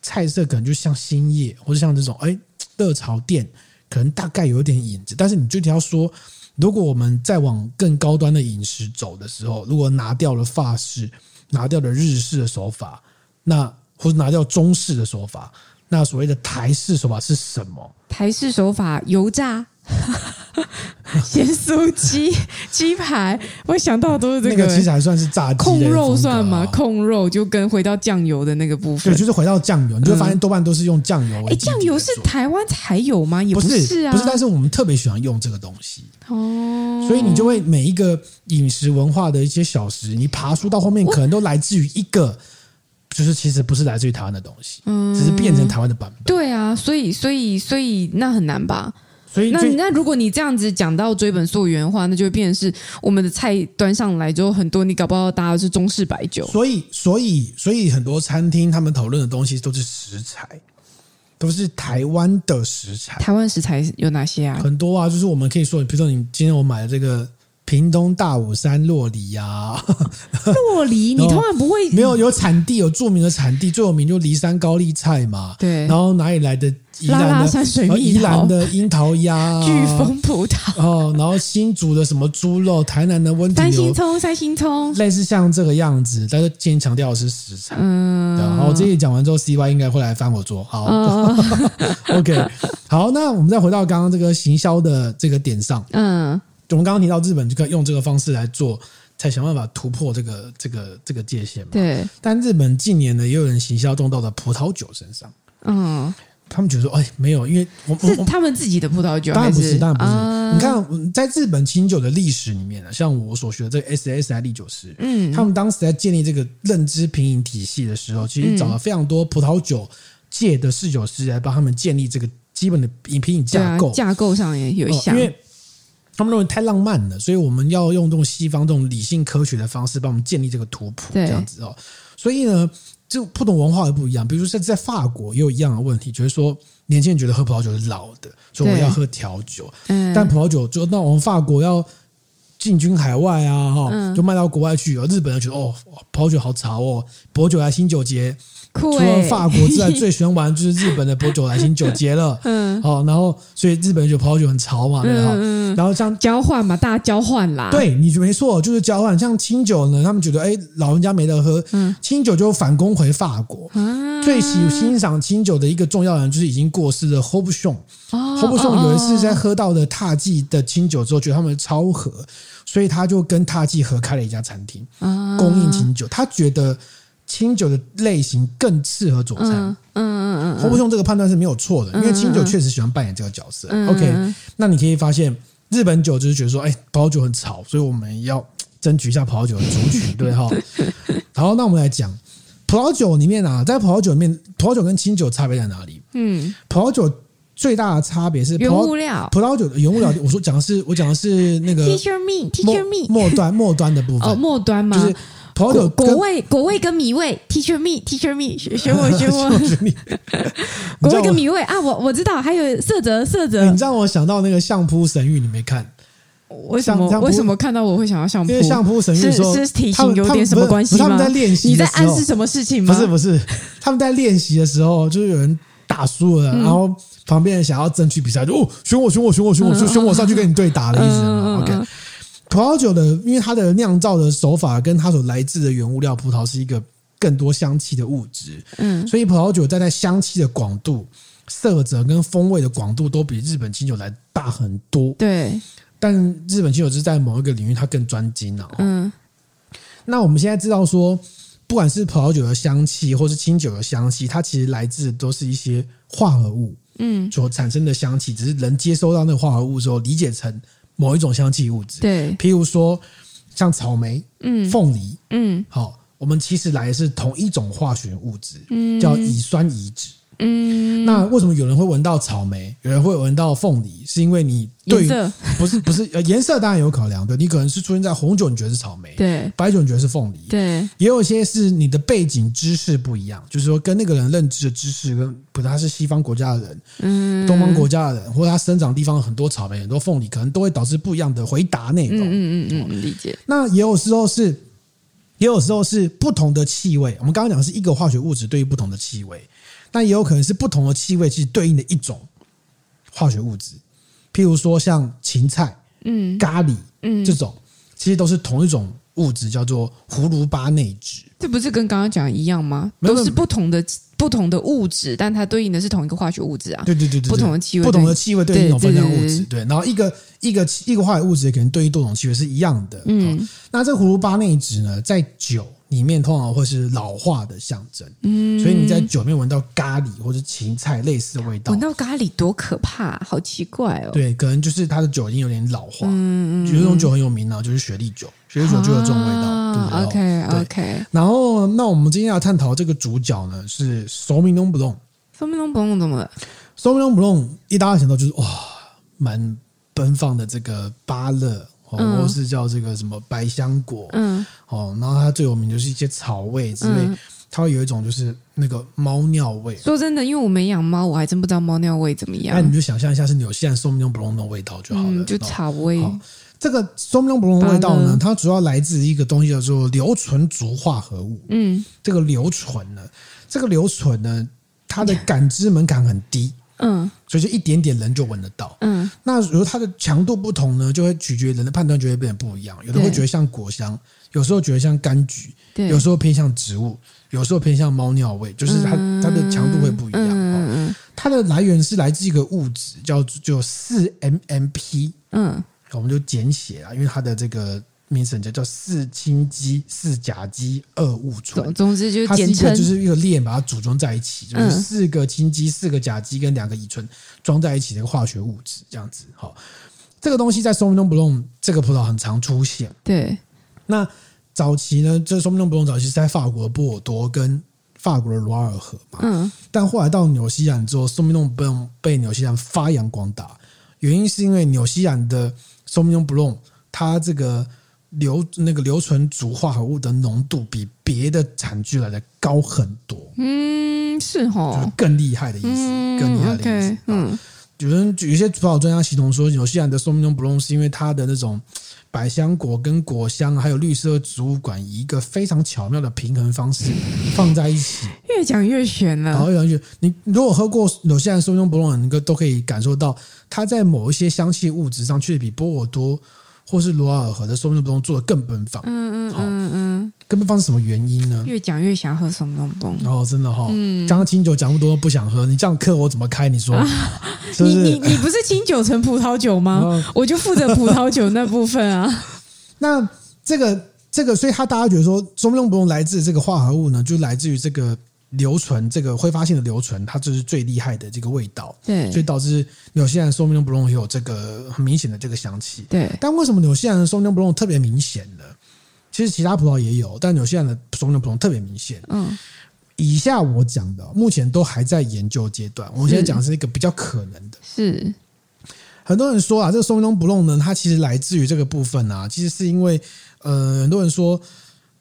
[0.00, 2.38] 菜色，可能就像兴业或者像这种哎
[2.76, 3.44] 热炒店。
[3.90, 6.12] 可能大概有点影子，但是你具体要说，
[6.60, 11.08] 如果我们再往更高端的饮食走的时候，如果拿掉了法式，
[11.50, 13.00] 拿掉了日式的手法，
[13.44, 15.52] 那或者拿掉中式的手法，
[15.88, 17.94] 那所谓的台式手法是什么？
[18.08, 19.64] 台式手法油炸。
[21.24, 22.36] 咸酥鸡、
[22.70, 24.56] 鸡排，我想到的都是这个。
[24.56, 25.58] 那个其实还算是炸鸡。
[25.58, 26.66] 控肉算吗？
[26.66, 29.12] 控肉就跟回到酱油的那个部分。
[29.12, 31.46] 对，就是回到酱油，你就会发现多半都是用酱油。
[31.48, 33.42] 哎，酱油是台湾才有吗？
[33.42, 36.04] 也不是啊，不是，但是我们特别喜欢用这个东西。
[36.26, 42.36] 哦，所以你就会每一个饮食文化的一些小食，你爬书到后面，可能都来自于一个，
[43.08, 46.22] 就是其实不是来自于台湾的东西，嗯，只是变成台湾的版本。
[46.24, 48.92] 对啊，所以，所以，所以那很难吧？
[49.32, 52.72] 所以那那如果你这样子讲到追本溯源的话，那就会变成是
[53.02, 56.46] 我们的菜端上来之后，很多你搞不好搭的是中式白酒。
[56.46, 60.48] 所以，所以，所以很多餐厅他们讨论的东西都是食材，
[61.38, 63.18] 都是台湾的食材。
[63.20, 64.58] 台湾食材有哪些啊？
[64.62, 67.28] 很多啊，就是我们可以说，比如说你今天我买的这个。
[67.68, 69.78] 屏东大武山洛梨呀，
[70.72, 75.54] 洛梨 你通常不会没有有产地有著名的产地，最有名就梨山高丽菜嘛。
[75.58, 76.66] 对，然后哪里来的
[76.98, 87.76] 宜兰的拉拉山水蜜宜兰的樱桃鸭， 巨峰葡萄哦，然后新竹的什么猪肉，台南的温体牛，三星葱三星葱，类似像这个样子，但是今天强调的是食材。
[87.78, 90.64] 嗯，然后这一讲完之后，CY 应该会来翻我桌。
[90.64, 91.70] 好、嗯、
[92.18, 92.48] OK，
[92.88, 95.84] 好，那我们再回到刚刚这个行销的这个点上。
[95.90, 96.40] 嗯。
[96.70, 98.78] 我们刚刚提到日本就可以用这个方式来做，
[99.16, 101.70] 才想办法突破这个这个这个界限嘛。
[101.72, 102.06] 对。
[102.20, 105.32] 但日本近年呢，也有人行销动到了葡萄酒身上。
[105.64, 106.12] 嗯。
[106.50, 110.10] 他们觉得说，哎，没有，因为我是他们自己的葡萄酒，当然不是，当然不是。
[110.10, 119.86] 啊、你看，在日本清酒的历史里面呢，像我所学的这个 SSI 历酒师，嗯，他们当时在建立这个认知品饮体系的时候，其实找了非常多葡萄酒
[120.30, 125.14] 界的侍酒师来帮他们建立这个基本的品饮架构，架构上也有一项。
[125.14, 125.36] 因为
[126.18, 131.74] 他们认为太浪漫了，所以我们要用这种西方这种理性科学的方式帮我们建立这个图谱，这样子哦。
[132.16, 132.68] 所以呢，
[133.08, 134.26] 就不同文化也不一样。
[134.26, 139.72] 比如说，在在法国也有一样的问题，就是说年轻人觉得喝葡萄酒是老的，所以我们要喝调酒。
[139.86, 141.84] 嗯，但葡萄酒就那我们法国要
[142.58, 144.98] 进军海外啊，哈，就卖到国外去。
[144.98, 145.72] 而日本人觉得哦，
[146.10, 148.36] 葡萄酒好潮哦，薄酒来新酒节。
[148.74, 152.38] 除了法国之外，最喜欢玩就是日本的薄酒来新酒节了。
[152.44, 155.30] 嗯，好，然后所以日本人觉得葡萄酒很潮嘛，对哈？
[155.34, 157.70] 嗯，然后像交换嘛，大家交换啦。
[157.72, 159.18] 对，你没错，就是交换。
[159.18, 163.68] 像清酒呢，他们觉得哎，老人家没得喝，嗯，清酒就反攻回法国。
[163.74, 167.74] 嗯，最喜欣赏清酒的一个重要人就是已经过世的 Robuchon。
[168.10, 172.12] 哦，Robuchon 有一次在喝到的獭祭的清酒之后，觉得他们超合，
[172.70, 174.86] 所以他就跟踏记合开了一家餐厅，
[175.38, 176.06] 供应清酒。
[176.08, 176.76] 他觉得。
[177.30, 183.68] 清酒的类型更适合佐餐，嗯嗯嗯，侯伯兄这个判断是没有错的，因为清酒确实喜欢扮演这个角色。
[183.70, 185.36] 嗯、OK，那你可以发现，
[185.68, 188.42] 日本酒就是觉得说，哎，葡萄酒很潮，所以我们要
[188.80, 190.48] 争取一下葡萄酒的族群，对哈。
[191.36, 192.10] 好，那我们来讲
[192.66, 196.00] 葡萄酒里面啊，在葡萄酒里面，葡萄酒跟清酒差别在哪里？
[196.14, 197.12] 嗯，葡萄酒
[197.58, 200.14] 最大的差别是原物料，葡萄酒的原物料。
[200.22, 204.96] 我说讲的是，我讲的是那个 Teacher me，Teacher me，末端末端的部分，哦，末端吗？
[204.96, 205.16] 就是。
[205.54, 209.50] 葡萄酒果味果味跟米味，Teacher me，Teacher me，学我学我。
[211.00, 213.68] 果味跟米味 啊，我我知道，还有色泽色泽。
[213.68, 215.84] 你让我想到那个《相扑神域》，你没看？
[216.68, 218.52] 为什么为什么看到我会想到相扑？
[218.52, 221.02] 因为《相扑神域》说是体型有点什么关系吗？
[221.02, 222.94] 他们在练习，你在暗示什么事情吗？
[222.94, 223.40] 不是不是，
[223.80, 225.58] 他们在练习的时候，就是有人
[225.98, 226.94] 打输了，然后
[227.26, 231.24] 旁边人想要争取比赛，就哦选我选我选我选我就选我上去跟你对打的意思。
[231.60, 231.88] OK。
[232.48, 236.80] 葡萄酒的，因为它的酿造的手法跟它所来自的原物料葡萄是一个
[237.18, 241.04] 更多香气的物质，嗯，所以葡萄酒在在香气的广度、
[241.48, 245.12] 色泽跟风味的广度都比日本清酒来大很多。
[245.18, 245.60] 对，
[245.98, 246.14] 但
[246.48, 248.68] 日本清酒是在某一个领域它更专精了。
[248.78, 249.12] 嗯，
[250.04, 251.18] 那我们现在知道说，
[251.68, 260.60] 不管是葡萄酒的香气，或是清酒的香气，它其实来自都是一些化合物，嗯，所产生的香气，只是人接收到那个化合物之后，理解成。
[261.00, 263.00] 某一种香气物质，对，譬如说
[263.54, 270.08] 像草莓、嗯，凤梨，嗯，好，我们其实来的是同一种化学物质，嗯，叫乙酸乙酯，
[270.40, 274.04] 嗯，那为什么有人会闻到草莓，有人会闻到凤梨？
[274.06, 275.06] 是因为你对
[275.58, 292.26] 不是不是呃颜色当然有考量，对，你可能是出现在红酒，你觉得是草莓，对，白酒你觉得是凤梨，对，也有一些是你的背景知识不一样，就是说跟那个人认知的知识跟不，他是西方国家的人，嗯，东方国家的人，或者他生长地方很多草莓，很多凤梨，可能都会导致不一样的回答内容。
[292.26, 293.36] 嗯嗯嗯，理解。
[293.46, 294.46] 那也有时候是，
[295.38, 297.16] 也有时候是不同的气味。
[297.18, 299.42] 我们刚刚讲的是一个化学物质对于不同的气味。
[299.92, 302.20] 那也有可能是不同的气味，其实对应的一种
[303.12, 303.74] 化学物质，
[304.32, 307.54] 譬如说像芹菜、嗯、咖喱、嗯这种，
[307.96, 311.24] 其实都是同一种物质，叫做葫芦巴内酯。
[311.38, 312.92] 这不是跟刚刚讲的一样吗？
[313.00, 313.84] 都是不同的
[314.16, 316.82] 不同的物质，但它对应的是同一个化学物质啊。
[316.84, 319.40] 对对对对，不同的气味，不同的气味对应一种分量物质。
[319.46, 323.00] 对，然后一个一个一个化学物质也可能对应多种气味是一样的。
[323.06, 325.66] 嗯，那这个葫芦巴内酯呢，在酒。
[325.88, 334.10] 里面通常会是老化的象征，嗯，所以你在酒里面闻到咖喱或者芹菜类似的味道，闻到咖喱多可怕，好奇怪哦。
[334.12, 336.06] 对，可能就是它的酒已经有点老化。
[336.06, 339.58] 嗯嗯，有一种酒很有名呢，就是雪莉酒，雪莉酒就有这种味道。
[339.78, 341.06] 啊、OK OK。
[341.10, 344.96] 然后，那我们今天要探讨这个主角呢，是 Sauvignon Blanc。
[345.38, 346.30] Sauvignon Blanc 怎么了
[346.78, 348.46] ？Sauvignon Blanc 一大家想到就是哇，
[349.16, 349.56] 蛮
[349.94, 351.66] 奔放的这个芭乐。
[351.90, 357.16] 哦，或是叫这个什么百香果，嗯，哦，然后它最有名就是一些草味之类，嗯、
[357.50, 359.76] 它会有一种就是那个猫尿味。
[359.78, 362.54] 说真的，因为我没养猫，我还真不知道猫尿味怎么样。
[362.54, 365.98] 那你就想象一下是纽西兰 Sauvignon Blanc 的味道就好了，嗯、就草味。
[366.00, 366.20] 哦、
[366.58, 371.40] 这个 Sauvignon Blanc 的味道呢，它主要来自一个东西叫做硫醇族化合物。
[371.48, 373.02] 嗯，这个硫醇呢，
[373.48, 374.48] 这个硫醇呢，
[374.86, 376.52] 它的 感知门槛很低。
[376.78, 378.76] 嗯，所以就一点点人就闻得到。
[378.80, 382.78] 嗯，那如果它的强度不同呢，就会取决人的判断就会变得不一样。
[382.84, 383.98] 有的会觉得像果香，
[384.32, 386.98] 有时候觉得像柑橘，对，有时候偏向植物，
[387.30, 388.90] 有时候偏向猫尿味，就是它
[389.22, 390.28] 它的强度会不一样。
[390.28, 395.12] 嗯，它的来源是来自一个物质叫做四 MMP。
[395.32, 395.62] 嗯，
[395.92, 397.82] 我们就简写啊，因为它的这个。
[398.10, 407.06] 名称叫叫四氢基四甲基二戊醇，总之就是它是一个就是一个链，把它组装在一起，就是四个氢基、四个甲基跟两个乙醇
[407.42, 409.26] 装在一起的一个化学物质，这样子。
[409.34, 409.54] 好，
[410.22, 412.90] 这个东西在 Sauvignon Blanc 这个葡萄很常出现。
[413.04, 413.36] 对，
[413.84, 414.08] 那
[414.54, 417.62] 早期呢，这 Sauvignon Blanc 早期是在法国的波尔多跟
[417.98, 419.18] 法国的罗尔河嘛。
[419.22, 423.54] 嗯，但后来到纽西兰之后，Sauvignon Blanc 被纽西兰发扬光大，
[423.98, 425.52] 原因是因为纽西兰的
[425.86, 426.56] Sauvignon Blanc
[426.90, 427.66] 它这个。
[428.10, 436.98] 硫那个留存族化合物的浓度比别的产区来的高很多，嗯，是哦，就是更厉害的意思，嗯、更厉害的意思。
[437.06, 437.38] 嗯，
[437.78, 441.60] 有人有一些葡萄专家系统说，纽西兰的 Sauvignon Blanc 是因为它的那种
[442.10, 446.90] 百香果跟果香，还有绿色植物管，以一个非常巧妙的平衡方式
[447.34, 448.08] 放在一起。
[448.30, 449.78] 越讲越玄了，好，越讲越。
[450.00, 453.14] 你如果喝过纽西兰 Sauvignon Blanc，你都都可以感受到，
[453.50, 456.18] 它在某一些香气物质上，确实比波尔多。
[456.70, 461.42] 或是罗尔河的 Sauvignon Blanc 做的更奔放，嗯嗯嗯嗯，更奔放是什么原因呢？
[461.46, 466.48] 越讲越想喝 Sauvignon Blanc 哦，真的哈、哦，嗯，刚刚清酒讲那么多不想喝，你这样课我怎么开？
[466.50, 466.86] 你说，啊、
[467.52, 469.80] 是是你你你不是清酒成葡萄酒吗？
[469.82, 472.24] 嗯、 我就负责葡萄酒那部分啊。
[472.80, 473.08] 那
[473.42, 477.96] 这个这个，所以他大家觉得说 Sauvignon Blanc 来自这个化合物呢，就来自于这个。
[478.30, 486.10] 硫醇这个挥发性的留存，它就是最厉害的这个味道，对，所以导致纽西兰 Sauvignon Blanc 有这个很明显的这个香气，对。
[486.20, 488.44] 但为什么纽西兰的 Sauvignon Blanc 特别明显呢？
[489.10, 492.02] 其实其他葡萄也有，但纽西兰的 Sauvignon Blanc 特别明显。
[492.08, 492.36] 嗯，
[492.96, 497.56] 以下我讲的目前都还在研究阶段，我们现在讲的是一个比较可能的。
[497.62, 498.14] 是，
[499.04, 503.00] 很多人说啊，这个 Sauvignon Blanc 呢，它其实来自于这个部分啊，其实是因为
[503.40, 504.38] 呃，很多人说。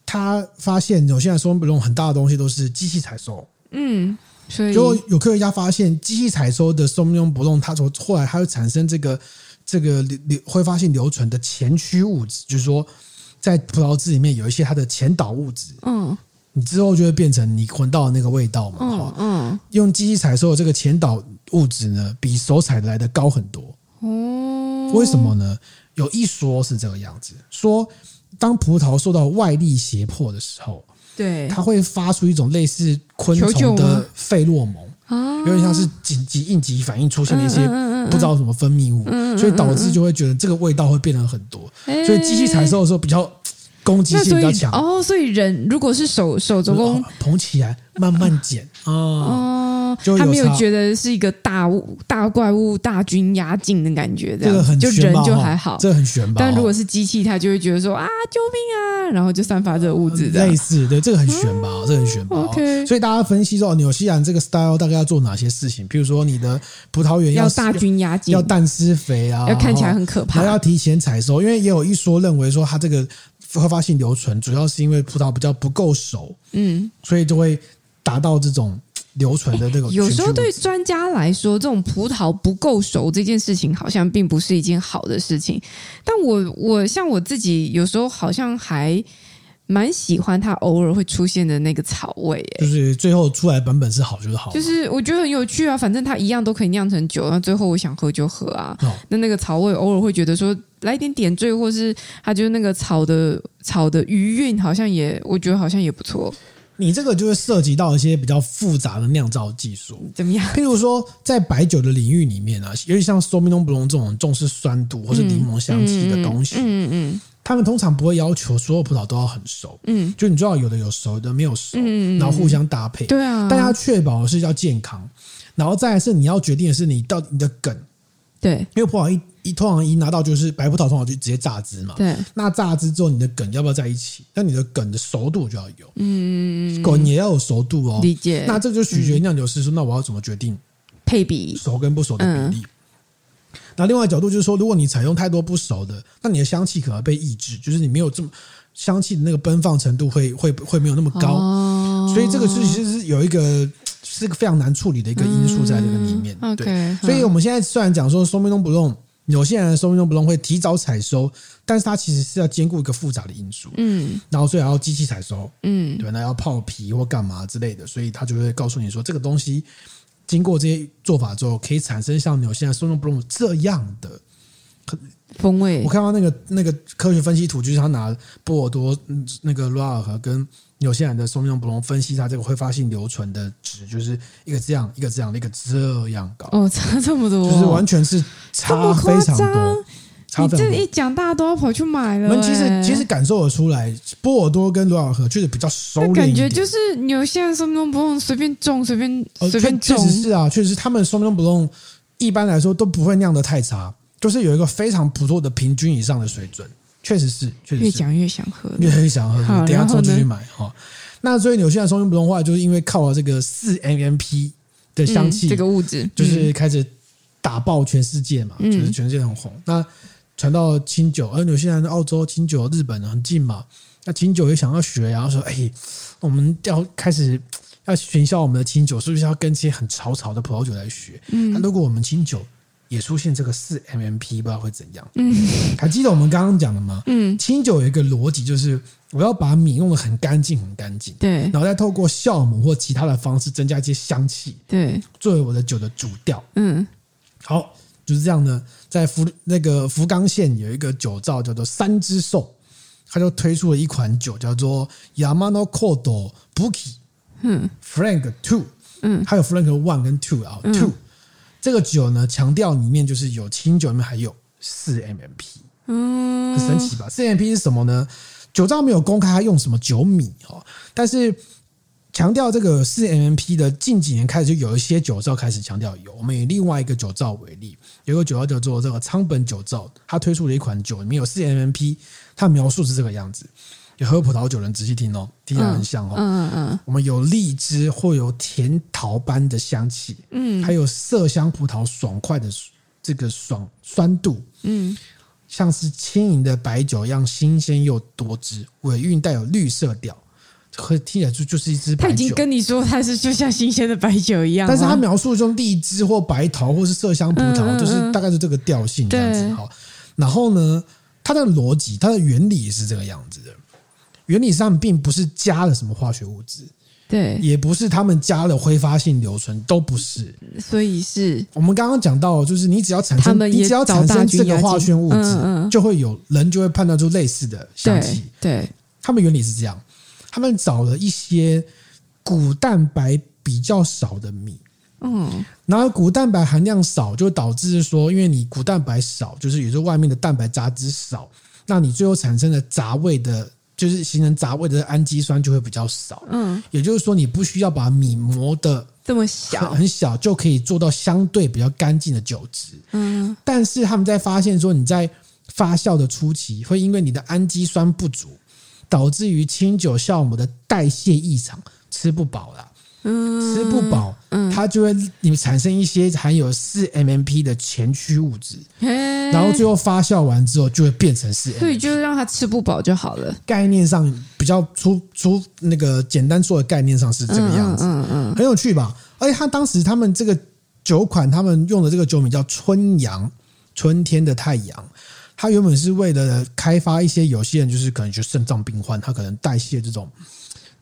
[0.08, 9.20] 他发现有现在 Sauvignon Blanc 很大的东西都是机器采收，嗯，所以就有科学家发现机器采收的 Sauvignon Blanc 它从后来它会产生这个
[9.66, 12.88] 这个硫挥发性硫醇的前驱物质，就是说
[13.41, 16.18] 在葡萄汁里面有一些它的前导物质，嗯，
[16.53, 25.58] 你之后就会变成你闻到的那个味道嘛，嗯，嗯，用机器采收的这个前导物质呢，比手采的来的高很多，哦，为什么呢？
[25.95, 27.86] 有一说是这个样子，说。
[28.39, 30.83] 当葡萄受到外力胁迫的时候，
[31.15, 34.75] 对，它会发出一种类似昆虫的费洛蒙
[35.07, 37.59] 啊，有点像是紧急应急反应出现的一些
[38.11, 39.05] 不知道什么分泌物，
[39.38, 41.61] 所以导致就会觉得这个味道会变得很多。
[41.85, 43.29] 所以机器采收的时候比较
[43.83, 44.71] 攻击性比较强。
[44.71, 45.01] 哦。
[45.01, 48.93] 所以人如果是手手手工捧起来慢慢剪啊。
[48.93, 49.66] 哦，
[50.01, 55.75] 就他没有差觉得是一个大物、大怪物、大军压境的感觉，这样这个很就人就还好。
[55.77, 56.35] 这个很玄吧？
[56.39, 60.45] 但如果是是机器，它就会觉得说啊，救命啊，然后就散发这个物质的。
[60.45, 61.67] 类似，对，这个很玄吧？
[61.88, 65.88] 这个很玄吧 OK 所以大家分析说，纽西兰这个 style 大概要做哪些事情？
[65.88, 66.61] 比如说，你的
[66.91, 73.07] 葡萄园要大军压境，要氮施肥啊，要看起来很可怕还要提前采收，因为也有一说认为说，它这个
[73.55, 77.59] 挥发性留存主要是因为葡萄比较不够熟，嗯，所以就会
[78.03, 78.79] 达到这种
[79.18, 79.89] 留存的那个。
[79.89, 85.61] 有时候对专家来说，这种葡萄不够熟这件事情，好像并不是一件好的事情。
[86.03, 89.03] 但我我像我自己，有时候好像还
[89.65, 95.78] 蛮喜欢它偶尔会出现的那个草味，哎，就是最后出来版本是好就是好，就是我觉得很有趣啊。
[95.78, 98.78] 反正它一样都可以酿成酒，那最后我想喝就喝啊。
[98.82, 101.93] 哦、那那个草味偶尔会觉得说来一点点缀，或是
[102.24, 106.34] 它就是那个草的草的余韵，好像也我觉得好像也不错。
[106.78, 110.45] 你这个就会涉及到一些比较复杂的酿造技术，怎么样？
[110.53, 125.09] 譬如说，在白酒的领域里面啊，尤其像 Sauvignon Blanc 这种重视酸度或是柠檬香气的东西，嗯嗯，嗯，他们通常不会要求所有葡萄都要很熟，嗯，就你知道有的有熟，有的没有熟，嗯，然后互相搭配，对啊，但要确保的是要健康，
[125.55, 127.75] 然后再来是你要决定的是你到底你的梗，
[128.39, 129.19] 对，因为葡萄一。
[129.47, 131.95] 一通常一拿到就是白葡萄，通常就直接榨汁嘛。
[131.95, 134.23] 对，那榨汁之后，你的梗要不要在一起？
[134.33, 137.99] 那你的梗的熟度就要有，嗯，梗也要有熟度哦。
[138.01, 138.43] 理解。
[138.47, 140.57] 那这就取决于酿酒师说，那我要怎么决定
[141.05, 142.61] 配比熟跟不熟的比例？
[142.61, 148.29] 嗯、那另外角度就是说，如果你采用太多不熟的，那你的香气可能被抑制，就是你没有这么
[148.73, 151.35] 香气的那个奔放程度会会会没有那么高。
[151.35, 153.69] 哦、所以这个是其实是有一个
[154.03, 156.37] 是个非常难处理的一个因素在这个里面。
[156.41, 158.95] 嗯、对，okay, 所以我们现在虽然讲说说明都不用。
[159.28, 161.32] 有些人的寿命都不会提早采收，
[161.65, 169.63] 但是它其实是要兼顾一个复杂的因素，嗯，然后所以还要机器采收，嗯，对，那要泡皮或干嘛之类的，所以他就会告诉你说，这个东西
[170.25, 174.19] 经过这些做法之后，可以产生像纽西兰寿命不用这样的
[175.38, 175.84] 风味。
[175.84, 178.97] 我看到那个那个科学分析图，就是他拿波尔多
[179.41, 180.47] 那个罗尔和跟。
[180.80, 188.23] 纽西兰的松茸布隆分析它这个挥发性留存的值，就是一个这样一个这样的一个这样高哦，差这么多，就是完全是
[188.53, 189.84] 差非常多。
[190.39, 192.30] 你这一讲，大家都要跑去买了。
[192.30, 196.13] 我们其实其实感受得出来，波尔多跟罗尔河确实比较收敛。
[196.13, 201.67] 感觉就是纽西兰松永布隆随便种随便随便种，确实是啊，确实是他们松永布隆
[202.19, 206.69] 一般来说都不会酿的太差，就是有一个非常不错的平均以上的水准。
[207.08, 209.41] 确实是，确实是越讲越想喝，越来越想喝。
[209.66, 210.70] 等下冲出去买哈。
[211.22, 214.51] 那所以纽西兰松永布隆话，就是因为靠了这个四 MMP
[214.93, 216.86] 的香气、嗯，这个物质就是开始
[217.41, 219.49] 打爆全世界嘛，嗯、就是全世界很红。
[219.64, 219.86] 那
[220.36, 223.64] 传到清酒，而纽西兰、澳洲清酒、日本很近嘛，
[224.03, 225.72] 那清酒也想要学，然后说：“哎，
[226.20, 227.41] 我们要开始
[227.86, 232.45] 要学销我们的清酒，是不是要跟这些很潮潮的葡萄酒来学？”嗯，那如果我们清酒。
[232.89, 235.07] 也出现这个四 MMP，不知道会怎样。
[235.15, 235.33] 嗯，
[235.77, 237.03] 还记得我们刚刚讲的吗？
[237.07, 238.79] 嗯，清酒有一个逻辑，就是
[239.11, 241.13] 我要把米弄得很干净，很干净。
[241.19, 244.57] 对，然后再透过酵母或其他的方式增加一些香气。
[244.67, 246.43] 对，作为我的酒的主调。
[246.55, 246.85] 嗯，
[247.43, 247.73] 好，
[248.05, 248.63] 就是这样呢。
[248.89, 252.55] 在福那个福冈县有一个酒造叫做三之兽，
[253.09, 256.93] 他就推出了一款酒叫做 Yamano Kodo Buki。
[257.41, 258.63] 嗯，Frank Two。
[259.03, 260.91] 嗯，还有 Frank One 跟 Two 啊，Two。
[261.68, 265.57] 这个酒呢，强调里面就是有清酒里面还有四 MMP，
[265.88, 267.09] 嗯，很神奇吧？
[267.09, 268.07] 四 MMP 是什么呢？
[268.53, 271.36] 酒造没有公开它用什么酒米哦，但是
[272.13, 276.13] 强调这个四 MMP 的近几年开始就有一些酒造开始强调有。
[276.13, 281.97] 我们以另外一个酒造为例，有一个酒造叫做这个仓本酒造，它推出了一款酒里面有四 MMP，
[282.34, 283.45] 它描述是这个样子。
[283.97, 286.13] 有喝葡萄酒的人仔细听哦，听起来很像哦。
[286.17, 286.79] 嗯嗯嗯。
[286.85, 292.47] 我们有荔枝或有甜桃般的香气，嗯，还有麝香葡萄爽快的
[293.01, 294.95] 这个爽酸度，嗯，
[295.47, 300.15] 像是轻盈的白酒一样新鲜又多汁，尾韵带有绿色调，
[300.75, 302.07] 喝听起来就就是一支白酒。
[302.09, 309.67] 他已经跟你说它是就像新鲜的白酒一样，但是他描述中荔枝或白桃或是麝香葡萄，就是大概是这个调性这样子哈。
[310.15, 310.83] 然后呢，
[311.23, 313.36] 它的逻辑，它的原理是这个样子的。
[314.28, 316.67] 原理上并不是加了什么化学物质，
[317.07, 320.36] 对，也不是他们加了挥发性留存，都不是。
[320.59, 328.23] 所以是我们刚刚讲到，就是你只要产生，你只要产生这个化学物质，就会有人就会判断出类似的香气。
[328.41, 328.69] 对，
[329.01, 329.80] 他们原理是这样，
[330.30, 331.63] 他们找了一些
[332.21, 334.59] 谷蛋白比较少的米，
[334.99, 341.30] 嗯，然后谷蛋白含量少，就导致说，因为你谷蛋白少，就是也就是外面的蛋白杂质少，
[341.65, 343.49] 那你最后产生的杂味的。
[343.78, 352.73] 就是形成杂味的氨基酸就会比较少，嗯，也就是说你不需要把米磨的这么小很小就可以做到相对比较干净的酒质。
[352.91, 355.07] 嗯，但是他们在发现说，你在
[355.53, 358.36] 发酵的初期，会因为你的氨基酸不足，
[358.89, 361.61] 导致于清酒酵母的代谢异常，
[361.91, 362.71] 吃不饱了。
[363.10, 373.34] 嗯，吃不饱，嗯，它就会你们产生一些含有四 MMP 的前驱物质，然后最后发酵完之后就会变成四 MMP，所以就是让它吃不饱就好了。
[373.45, 378.93] 概念上比较粗粗那个简单说的概念上是这个样子，嗯嗯，很有趣吧？
[379.20, 380.38] 而且他当时他们这个
[380.84, 383.32] 酒款，他们用的这个酒名叫春阳，
[383.74, 384.89] 春天的太阳。
[385.38, 390.10] 它原本是为了开发一些有些人就是可能就肾脏病患，他可能代谢这种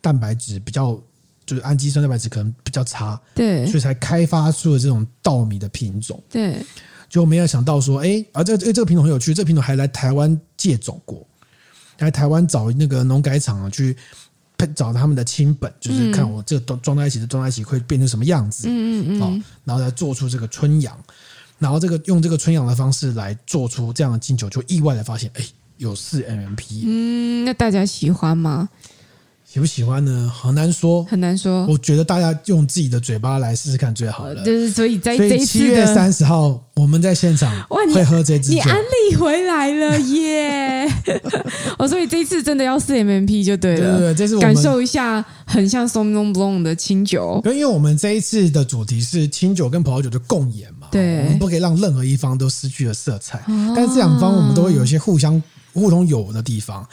[0.01, 0.99] 蛋白质比较。
[1.45, 6.57] 就是氨基酸蛋白质可能比较差，对，所以才开发出了这种稻米的品种，对。
[7.07, 11.25] 就没有想到说，哎，啊这这这个品种很有趣，这个品种还来台湾借种过，
[11.99, 13.95] 来台湾找那个农改场去
[14.75, 20.97] 找他们的亲本，就是看我这个装在一起的装在一起会变成什么样子，嗯嗯嗯，然后再做出这个春阳，
[21.59, 25.45] 然后这个用这个春阳的方式来做出这样的金酒，就意外的发现，哎，
[25.77, 28.67] 有四 MMP，嗯，那大家喜欢吗？
[29.55, 30.29] 喜不喜欢呢？
[30.35, 31.65] 很难说，很难说。
[31.67, 34.43] 我觉得大家用自己的嘴巴来试试看最好了。
[34.43, 38.55] 就是所以在这一次七月三十号，我们在现场会喝这支酒。
[38.55, 40.85] 你安利回来了耶！
[41.79, 43.91] 哦，所以这一次真的要四 MMP 就对了。
[43.97, 47.41] 对对对，这是我感受一下很像 Sauvignon Blanc 的清酒。
[47.45, 53.37] 因为我们这一次的主题是清酒跟葡萄酒的共演嘛，对，我们不可以让任何一方都失去了色彩。
[53.47, 55.41] 哦、但是这两方我们都会有一些互相
[55.71, 56.85] 互通有的地方。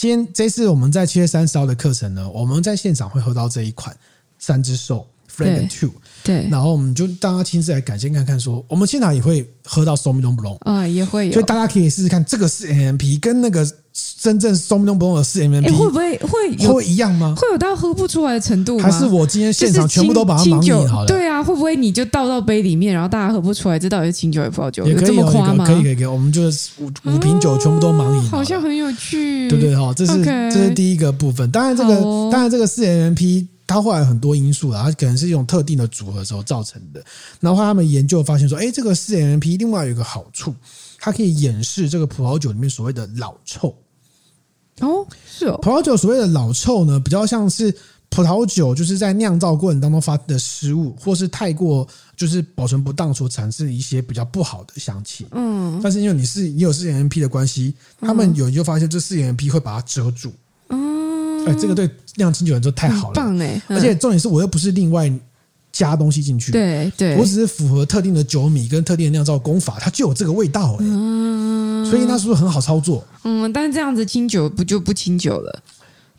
[0.00, 3.94] 今天这次我们在七月三十号的课程呢，我们在现场会喝到这一款
[4.38, 5.90] 三只兽 Flagon Two，
[6.24, 13.70] 对，然后我们就大家亲自来感谢看看，说我们现场也会喝到 Sauvignon Blanc 啊，也会有，所以大家可以试试看这个是 NMP 跟那个
[14.18, 17.34] 真正 Sauvignon Blanc 的四 MMP 会不会会会一样吗？
[17.36, 18.84] 会有到喝不出来的程度吗？
[18.84, 21.06] 还是我今天现场全部都把它盲饮好了？
[21.06, 24.86] 对啊，会不会你就倒到杯里面，然后大家喝不出来，这到底是清酒还是葡萄酒？
[24.86, 25.64] 也可以这么夸吗？
[25.64, 31.50] 可以可以可以，我们就是五五瓶酒全部都盲饮，好像很有趣，对不对哈，这是这是第一个部分。
[31.50, 33.46] 当然这个当然这个四 MMP。
[33.66, 37.00] 它后来很多因素啦，它可能是一种特定的组合时候造成的。
[37.38, 40.52] 然后他们研究发现说，哎，这个四 MMP 另外有一个好处，
[40.98, 43.72] 它可以掩饰这个葡萄酒里面所谓的老臭。
[44.80, 47.74] 哦，是哦，葡萄酒所谓的老臭呢，比较像是
[48.08, 55.26] 葡萄酒就是在酿造过程当中发生的失误，或是太过就是保存不当所产生的一些比较不好的香气。
[55.30, 60.32] 嗯，但是因为你是你有四 MMP 的关系，他们有研究发现，这四 MMP 会把它遮住。
[61.46, 63.62] 哎，这个对酿清酒人就太好了，棒哎！
[63.68, 65.10] 而且重点是我又不是另外
[65.72, 70.84] 加东西进去，对对，我只是符合特定的酒米跟特定的酿造工法，它就有这个味道哎，
[71.88, 73.04] 所以那是不是很好操作？
[73.24, 75.62] 嗯，但是这样子清酒不就不清酒了？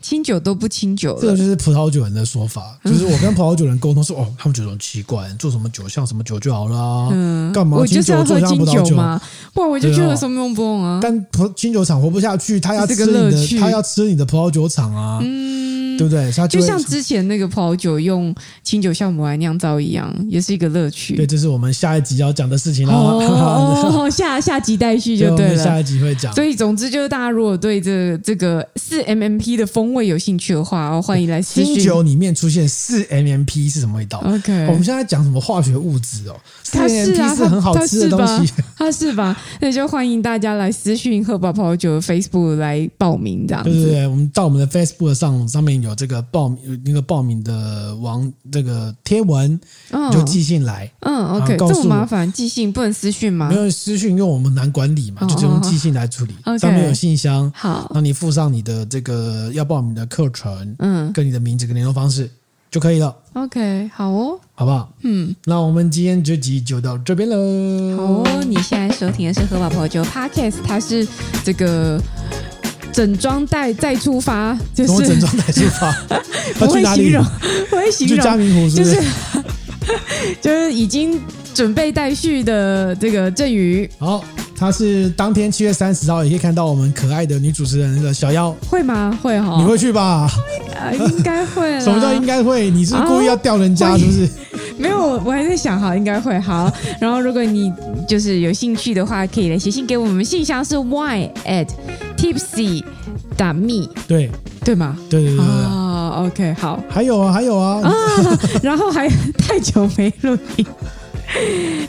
[0.02, 2.78] 清酒都不清酒了，这个就是葡萄酒人的说法。
[2.84, 7.08] 就是我跟葡萄酒人沟通说，哦，他们觉得很奇怪，做什么酒像什么酒就好了。
[7.12, 7.78] 嗯，干嘛？
[7.78, 9.20] 我就是要喝清酒吗？
[9.54, 10.98] 不然，我就去了什么用不用啊？
[11.02, 15.20] 但葡清酒厂活不下去，他要吃你的，他要吃你的葡萄酒厂啊。
[15.22, 15.72] 嗯。
[15.98, 16.32] 对不对？
[16.48, 18.34] 就像之前那个葡萄酒用
[18.64, 21.14] 清酒酵母来酿造一样，也是一个乐趣。
[21.14, 22.94] 对，这是我们下一集要讲的事情了。
[22.94, 25.62] 哦， 下下集待续就对了。
[25.62, 26.34] 下一集会讲。
[26.34, 36.36] 所以，总之就是大家如果对这这个四 MMP 的风味有兴趣的话，欢迎来私酒里面出现四 MMP 是什么味道？OK，我们现在讲什么化学物质哦？
[36.62, 39.36] 四 MMP 是很好吃的东西，它是吧？
[39.60, 43.70] 那就欢迎大家来私讯喝宝泡酒的 Facebook 来报名，这样子。
[43.70, 49.60] 对对对，我们到我们的 Facebook 上上面有这个报名那个报名的网这个贴文，
[50.12, 50.90] 就寄信来。
[51.00, 53.48] 嗯，OK，这么麻烦，寄信不能私讯吗？
[53.48, 56.34] 没有私讯，因为我们难管理嘛，就只用寄信来处理。
[56.58, 62.30] 上面有信箱，好，那你附上你的这个要报名的课程，嗯，跟你的名字跟联络方式
[62.70, 63.14] 就可以了。
[63.34, 64.90] OK，好哦，好不好？
[65.02, 67.36] 嗯，那我们今天这集就到这边了。
[67.96, 71.06] 好哦，你现在收听的是喝吧葡萄酒 Podcast，它是
[71.44, 72.00] 这个。
[72.92, 75.90] 整装待再出发，就是整装待出发，
[76.60, 77.24] 不会形容，
[77.70, 78.94] 不会形容，去嘉明湖是不是？
[78.96, 79.06] 就是
[80.42, 81.18] 就是已经
[81.54, 83.88] 准备待续的这个郑宇。
[83.98, 84.24] 好，
[84.56, 89.16] 他是当天七月三十号，也可以看到我们可爱的女主持人的小妖，会吗？
[89.22, 89.56] 会哈？
[89.58, 90.28] 你会去吧？
[90.76, 91.80] 啊，应该会。
[91.80, 92.70] 什么叫应该会？
[92.70, 94.28] 你是故意要钓人家，是不是？
[94.78, 96.72] 没有，我还在想，好，应该会好。
[96.98, 97.72] 然后，如果你
[98.08, 101.68] 就是有兴趣的话，可以来写信给我们，信箱是 wine at
[102.16, 102.82] tipsy
[103.36, 104.30] 打 me，对
[104.64, 104.96] 对吗？
[105.08, 106.82] 对对对啊，OK，好。
[106.88, 107.92] 还有啊，还有啊，啊
[108.62, 110.66] 然后还太久没录音。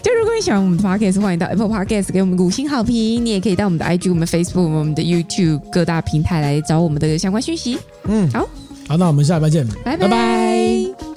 [0.01, 3.25] 就如果你喜欢我们的 Podcast，欢迎到 Apple Podcast 给我们五星好评。
[3.25, 7.77] 你也可以到我们的 IG、我们 Facebook、我们的 YouTube 各大平台来找我们的相关讯息。
[8.05, 8.47] 嗯，好，
[8.87, 11.12] 好，那我们下礼拜见，拜拜。